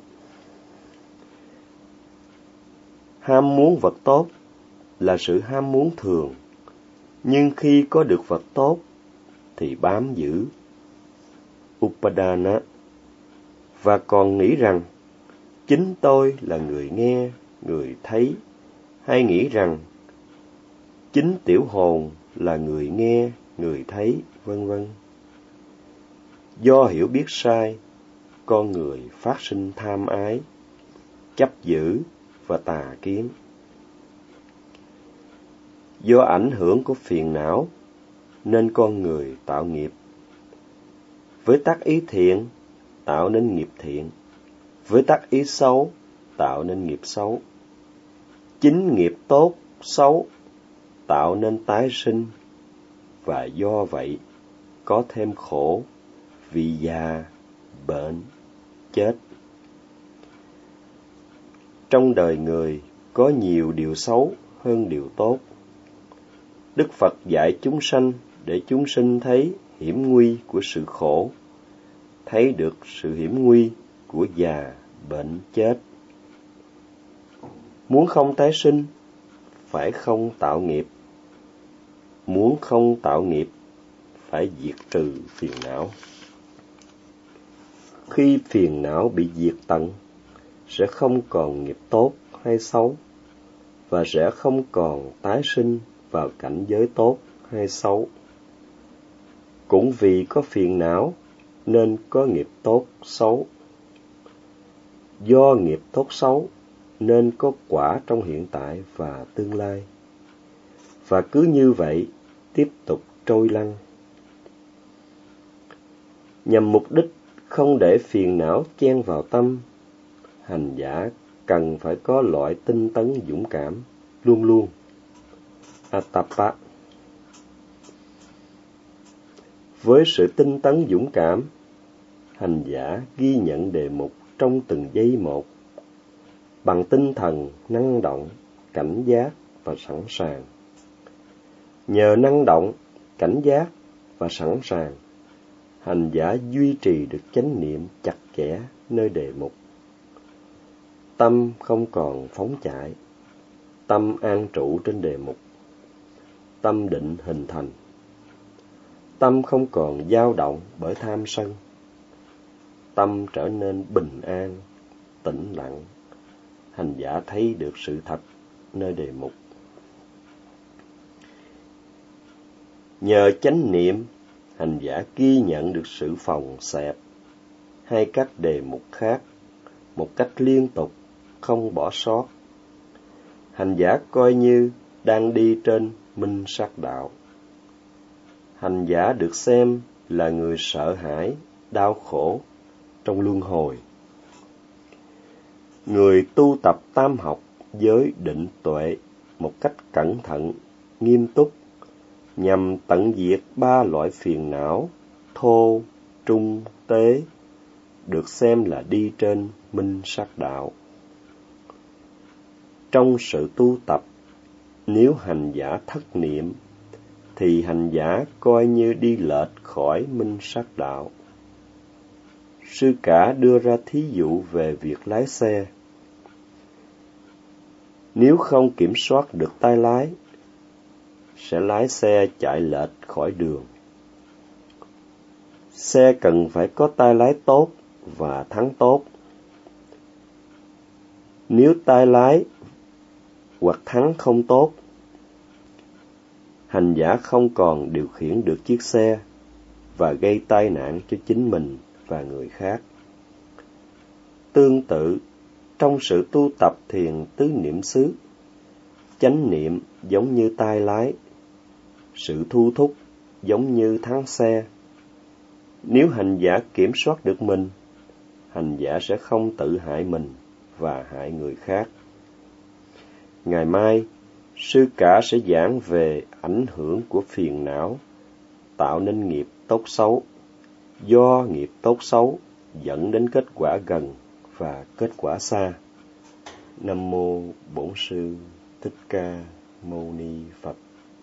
Ham 3.29 3.57
muốn 3.57 3.79
vật 3.79 3.95
tốt 4.05 4.27
là 5.01 5.17
sự 5.19 5.41
ham 5.41 5.73
muốn 5.73 5.91
thường, 5.97 6.35
nhưng 7.25 7.51
khi 7.57 7.85
có 7.91 8.05
được 8.05 8.29
vật 8.29 8.43
tốt 8.55 8.79
thì 9.57 9.75
bám 9.75 10.15
giữ. 10.15 10.45
Upadana 11.87 12.61
và 13.83 13.99
còn 13.99 14.39
nghĩ 14.39 14.57
rằng 14.57 14.81
chính 15.67 15.95
tôi 16.01 16.37
là 16.41 16.57
người 16.57 16.91
nghe, 16.91 17.31
người 17.63 17.97
thấy, 18.03 18.35
hay 19.05 19.23
nghĩ 19.23 19.49
rằng 19.49 19.79
chính 21.13 21.35
tiểu 21.45 21.65
hồn 21.69 22.11
là 22.37 22.57
người 22.57 22.89
nghe, 22.89 23.31
người 23.59 23.85
thấy, 23.89 24.17
vân 24.45 24.67
vân. 24.67 24.87
Do 26.61 26.85
hiểu 26.85 27.07
biết 27.07 27.25
sai, 27.29 27.79
con 28.47 28.73
người 28.73 29.01
phát 29.13 29.41
sinh 29.41 29.73
tham 29.77 30.07
ái, 30.07 30.41
chấp 31.37 31.51
giữ 31.63 31.99
và 32.49 32.57
tà 32.57 32.97
kiến. 33.03 33.29
Do 36.01 36.23
ảnh 36.23 36.51
hưởng 36.51 36.85
của 36.85 36.95
phiền 36.95 37.33
não, 37.33 37.69
nên 38.45 38.73
con 38.73 39.03
người 39.03 39.37
tạo 39.47 39.65
nghiệp. 39.65 39.93
Với 41.45 41.59
tác 41.59 41.85
ý 41.85 42.03
thiện 42.07 42.47
tạo 43.05 43.29
nên 43.29 43.57
nghiệp 43.57 43.69
thiện, 43.79 44.11
với 44.89 45.03
tác 45.03 45.31
ý 45.31 45.45
xấu 45.45 45.93
tạo 46.37 46.65
nên 46.65 46.87
nghiệp 46.87 47.01
xấu. 47.03 47.41
Chính 48.61 48.95
nghiệp 48.95 49.17
tốt, 49.29 49.55
xấu 49.81 50.27
tạo 51.07 51.35
nên 51.35 51.65
tái 51.65 51.89
sinh 51.93 52.27
và 53.25 53.45
do 53.45 53.85
vậy 53.85 54.19
có 54.85 55.05
thêm 55.09 55.33
khổ 55.35 55.83
vì 56.51 56.73
già, 56.73 57.25
bệnh, 57.87 58.23
chết. 58.93 59.15
Trong 61.91 62.15
đời 62.15 62.37
người 62.37 62.81
có 63.13 63.29
nhiều 63.29 63.73
điều 63.73 63.95
xấu 63.95 64.33
hơn 64.63 64.89
điều 64.89 65.11
tốt. 65.17 65.39
Đức 66.77 66.93
Phật 66.93 67.15
dạy 67.27 67.59
chúng 67.63 67.79
sanh 67.83 68.13
để 68.45 68.61
chúng 68.67 68.87
sinh 68.87 69.21
thấy 69.21 69.53
hiểm 69.81 70.03
nguy 70.03 70.37
của 70.47 70.61
sự 70.63 70.85
khổ, 70.87 71.31
thấy 72.27 72.53
được 72.53 72.77
sự 72.87 73.15
hiểm 73.15 73.45
nguy 73.45 73.71
của 74.07 74.27
già, 74.37 74.73
bệnh, 75.09 75.41
chết. 75.55 75.79
Muốn 77.89 78.07
không 78.07 78.35
tái 78.35 78.51
sinh, 78.55 78.85
phải 79.67 79.93
không 79.93 80.31
tạo 80.39 80.61
nghiệp. 80.61 80.87
Muốn 82.27 82.57
không 82.61 82.97
tạo 83.03 83.23
nghiệp, 83.23 83.49
phải 84.31 84.51
diệt 84.63 84.77
trừ 84.91 85.13
phiền 85.29 85.53
não. 85.65 85.91
Khi 88.11 88.39
phiền 88.49 88.83
não 88.83 89.09
bị 89.09 89.29
diệt 89.35 89.55
tận, 89.67 89.91
sẽ 90.69 90.87
không 90.87 91.21
còn 91.29 91.65
nghiệp 91.65 91.79
tốt 91.91 92.13
hay 92.43 92.59
xấu, 92.59 92.97
và 93.89 94.05
sẽ 94.07 94.31
không 94.31 94.63
còn 94.73 95.11
tái 95.23 95.41
sinh 95.45 95.79
vào 96.11 96.31
cảnh 96.39 96.65
giới 96.69 96.89
tốt 96.95 97.19
hay 97.51 97.69
xấu. 97.69 98.09
Cũng 99.69 99.93
vì 99.99 100.27
có 100.29 100.43
phiền 100.43 100.79
não 100.79 101.15
nên 101.67 101.97
có 102.11 102.27
nghiệp 102.27 102.49
tốt 102.63 102.87
xấu. 103.03 103.47
Do 105.25 105.55
nghiệp 105.55 105.81
tốt 105.93 106.07
xấu 106.11 106.49
nên 107.01 107.31
có 107.39 107.53
quả 107.69 108.01
trong 108.07 108.23
hiện 108.23 108.47
tại 108.51 108.83
và 108.97 109.25
tương 109.35 109.55
lai. 109.55 109.85
Và 111.09 111.21
cứ 111.21 111.43
như 111.43 111.73
vậy 111.73 112.07
tiếp 112.53 112.71
tục 112.87 113.03
trôi 113.27 113.49
lăn. 113.49 113.75
Nhằm 116.45 116.73
mục 116.73 116.93
đích 116.93 117.13
không 117.49 117.79
để 117.79 117.99
phiền 117.99 118.39
não 118.39 118.65
chen 118.79 119.03
vào 119.03 119.23
tâm, 119.23 119.59
hành 120.49 120.75
giả 120.77 121.11
cần 121.47 121.79
phải 121.79 121.97
có 122.03 122.23
loại 122.23 122.55
tinh 122.65 122.89
tấn 122.89 123.15
dũng 123.29 123.45
cảm 123.45 123.83
luôn 124.25 124.45
luôn. 124.45 124.69
Atapa 125.91 126.51
Với 129.83 130.05
sự 130.07 130.27
tinh 130.37 130.61
tấn 130.61 130.87
dũng 130.91 131.11
cảm, 131.13 131.43
hành 132.37 132.63
giả 132.67 133.01
ghi 133.17 133.37
nhận 133.37 133.73
đề 133.73 133.89
mục 133.89 134.13
trong 134.39 134.61
từng 134.61 134.87
giây 134.93 135.17
một, 135.17 135.45
bằng 136.65 136.85
tinh 136.85 137.15
thần 137.15 137.51
năng 137.69 138.03
động, 138.03 138.29
cảnh 138.73 139.03
giác 139.07 139.31
và 139.65 139.75
sẵn 139.79 140.03
sàng. 140.09 140.43
Nhờ 141.87 142.17
năng 142.19 142.45
động, 142.45 142.73
cảnh 143.19 143.41
giác 143.45 143.69
và 144.19 144.29
sẵn 144.31 144.59
sàng, 144.63 144.93
hành 145.81 146.11
giả 146.13 146.37
duy 146.51 146.77
trì 146.81 147.07
được 147.07 147.23
chánh 147.33 147.61
niệm 147.61 147.87
chặt 148.03 148.17
chẽ 148.37 148.61
nơi 148.91 149.09
đề 149.09 149.33
mục. 149.39 149.53
Tâm 151.19 151.53
không 151.59 151.87
còn 151.87 152.29
phóng 152.29 152.57
chạy, 152.63 152.93
tâm 153.87 154.17
an 154.23 154.47
trụ 154.53 154.79
trên 154.85 155.03
đề 155.03 155.17
mục. 155.17 155.37
Tâm 156.63 156.89
định 156.89 157.17
hình 157.23 157.47
thành. 157.47 157.71
Tâm 159.19 159.43
không 159.43 159.67
còn 159.67 160.09
dao 160.11 160.33
động 160.33 160.61
bởi 160.79 160.95
tham 160.95 161.27
sân. 161.27 161.55
Tâm 162.95 163.27
trở 163.33 163.49
nên 163.49 163.85
bình 163.95 164.21
an 164.23 164.57
tĩnh 165.23 165.53
lặng. 165.57 165.85
Hành 166.71 166.95
giả 166.97 167.21
thấy 167.27 167.55
được 167.55 167.79
sự 167.79 168.01
thật 168.05 168.21
nơi 168.73 168.93
đề 168.93 169.13
mục. 169.13 169.33
Nhờ 173.01 173.31
chánh 173.41 173.73
niệm 173.73 174.05
hành 174.57 174.79
giả 174.83 175.05
ghi 175.17 175.41
nhận 175.41 175.73
được 175.73 175.87
sự 175.87 176.15
phòng 176.19 176.57
xẹp. 176.61 176.97
Hay 177.85 178.11
các 178.13 178.31
đề 178.39 178.61
mục 178.61 178.83
khác 178.93 179.21
một 179.97 180.09
cách 180.17 180.29
liên 180.37 180.69
tục 180.69 180.93
không 181.41 181.75
bỏ 181.75 181.91
sót 181.93 182.25
hành 183.53 183.77
giả 183.77 183.99
coi 184.11 184.35
như 184.35 184.71
đang 185.05 185.35
đi 185.35 185.59
trên 185.65 185.91
minh 186.17 186.45
sát 186.47 186.79
đạo 186.79 187.11
hành 188.59 188.85
giả 188.87 189.13
được 189.13 189.35
xem 189.35 189.81
là 190.09 190.31
người 190.31 190.57
sợ 190.59 190.95
hãi, 190.95 191.35
đau 191.71 191.95
khổ 191.95 192.41
trong 193.05 193.21
luân 193.21 193.41
hồi. 193.41 193.79
Người 195.87 196.27
tu 196.35 196.57
tập 196.63 196.81
tam 196.95 197.17
học 197.19 197.41
với 197.73 198.13
định 198.25 198.47
tuệ 198.63 198.97
một 199.39 199.53
cách 199.61 199.73
cẩn 199.93 200.19
thận, 200.23 200.53
nghiêm 201.01 201.27
túc, 201.27 201.53
nhằm 202.37 202.77
tận 202.87 203.13
diệt 203.17 203.41
ba 203.57 203.83
loại 203.83 204.11
phiền 204.11 204.51
não, 204.51 204.91
thô, 205.35 205.83
trung, 206.27 206.63
tế, 206.87 207.23
được 208.07 208.29
xem 208.29 208.65
là 208.65 208.83
đi 208.91 209.13
trên 209.19 209.49
minh 209.73 210.01
sát 210.05 210.27
đạo. 210.37 210.73
Trong 212.93 213.17
sự 213.21 213.49
tu 213.57 213.79
tập, 213.87 214.03
nếu 214.87 215.15
hành 215.15 215.53
giả 215.53 215.79
thất 215.87 216.17
niệm 216.17 216.53
thì 217.37 217.63
hành 217.63 217.91
giả 217.91 218.25
coi 218.41 218.67
như 218.67 218.93
đi 218.93 219.17
lệch 219.17 219.51
khỏi 219.63 220.07
minh 220.13 220.39
sát 220.41 220.65
đạo. 220.77 221.11
Sư 222.71 222.93
cả 223.03 223.33
đưa 223.33 223.59
ra 223.59 223.77
thí 223.87 224.05
dụ 224.13 224.43
về 224.53 224.77
việc 224.81 225.09
lái 225.09 225.27
xe. 225.27 225.67
Nếu 228.15 228.37
không 228.37 228.71
kiểm 228.71 228.93
soát 228.97 229.35
được 229.35 229.53
tay 229.61 229.77
lái, 229.77 230.09
sẽ 231.37 231.61
lái 231.61 231.89
xe 231.89 232.27
chạy 232.39 232.61
lệch 232.61 232.91
khỏi 233.07 233.31
đường. 233.31 233.65
Xe 235.73 236.13
cần 236.13 236.49
phải 236.49 236.69
có 236.69 236.91
tay 236.97 237.15
lái 237.15 237.35
tốt 237.45 237.69
và 238.17 238.45
thắng 238.51 238.71
tốt. 238.79 239.05
Nếu 241.49 241.75
tay 241.85 242.07
lái 242.07 242.45
hoặc 243.61 243.81
thắng 243.85 244.15
không 244.15 244.43
tốt, 244.43 244.73
hành 246.67 246.95
giả 246.95 247.17
không 247.17 247.49
còn 247.49 247.93
điều 247.93 248.09
khiển 248.09 248.45
được 248.45 248.65
chiếc 248.65 248.83
xe 248.83 249.19
và 249.97 250.13
gây 250.13 250.41
tai 250.49 250.71
nạn 250.71 251.01
cho 251.09 251.17
chính 251.27 251.51
mình 251.51 251.77
và 252.07 252.23
người 252.23 252.49
khác. 252.49 252.81
Tương 254.53 254.83
tự, 254.83 255.19
trong 255.79 255.99
sự 256.01 256.27
tu 256.33 256.51
tập 256.59 256.79
thiền 256.89 257.25
tứ 257.37 257.51
niệm 257.55 257.83
xứ, 257.83 258.13
chánh 259.19 259.51
niệm 259.51 259.81
giống 260.03 260.35
như 260.35 260.55
tay 260.57 260.81
lái, 260.81 261.13
sự 262.15 262.45
thu 262.51 262.73
thúc 262.75 262.95
giống 263.43 263.75
như 263.75 263.99
thắng 264.03 264.27
xe. 264.27 264.65
Nếu 265.83 266.09
hành 266.09 266.39
giả 266.39 266.59
kiểm 266.75 266.93
soát 266.95 267.25
được 267.25 267.43
mình, 267.43 267.69
hành 268.51 268.77
giả 268.77 268.99
sẽ 269.03 269.17
không 269.17 269.57
tự 269.57 269.79
hại 269.79 270.05
mình 270.05 270.35
và 270.79 271.07
hại 271.11 271.33
người 271.33 271.55
khác. 271.55 271.89
Ngày 273.49 273.65
mai, 273.65 274.05
Sư 274.57 274.87
cả 274.97 275.21
sẽ 275.23 275.39
giảng 275.39 275.81
về 275.81 276.23
ảnh 276.41 276.67
hưởng 276.75 277.03
của 277.09 277.21
phiền 277.29 277.65
não 277.65 277.99
tạo 278.77 279.01
nên 279.01 279.29
nghiệp 279.29 279.47
tốt 279.67 279.83
xấu. 279.87 280.23
Do 281.07 281.47
nghiệp 281.51 281.71
tốt 281.83 282.03
xấu 282.03 282.39
dẫn 282.83 283.11
đến 283.11 283.29
kết 283.29 283.45
quả 283.55 283.79
gần 283.87 284.15
và 284.57 284.85
kết 284.97 285.11
quả 285.17 285.39
xa. 285.39 285.73
Nam 286.81 287.11
mô 287.11 287.43
Bổn 287.75 287.93
sư 287.97 288.37
Thích 288.81 288.95
Ca 289.09 289.45
Mâu 289.83 290.13
Ni 290.19 290.43
Phật. 290.61 290.77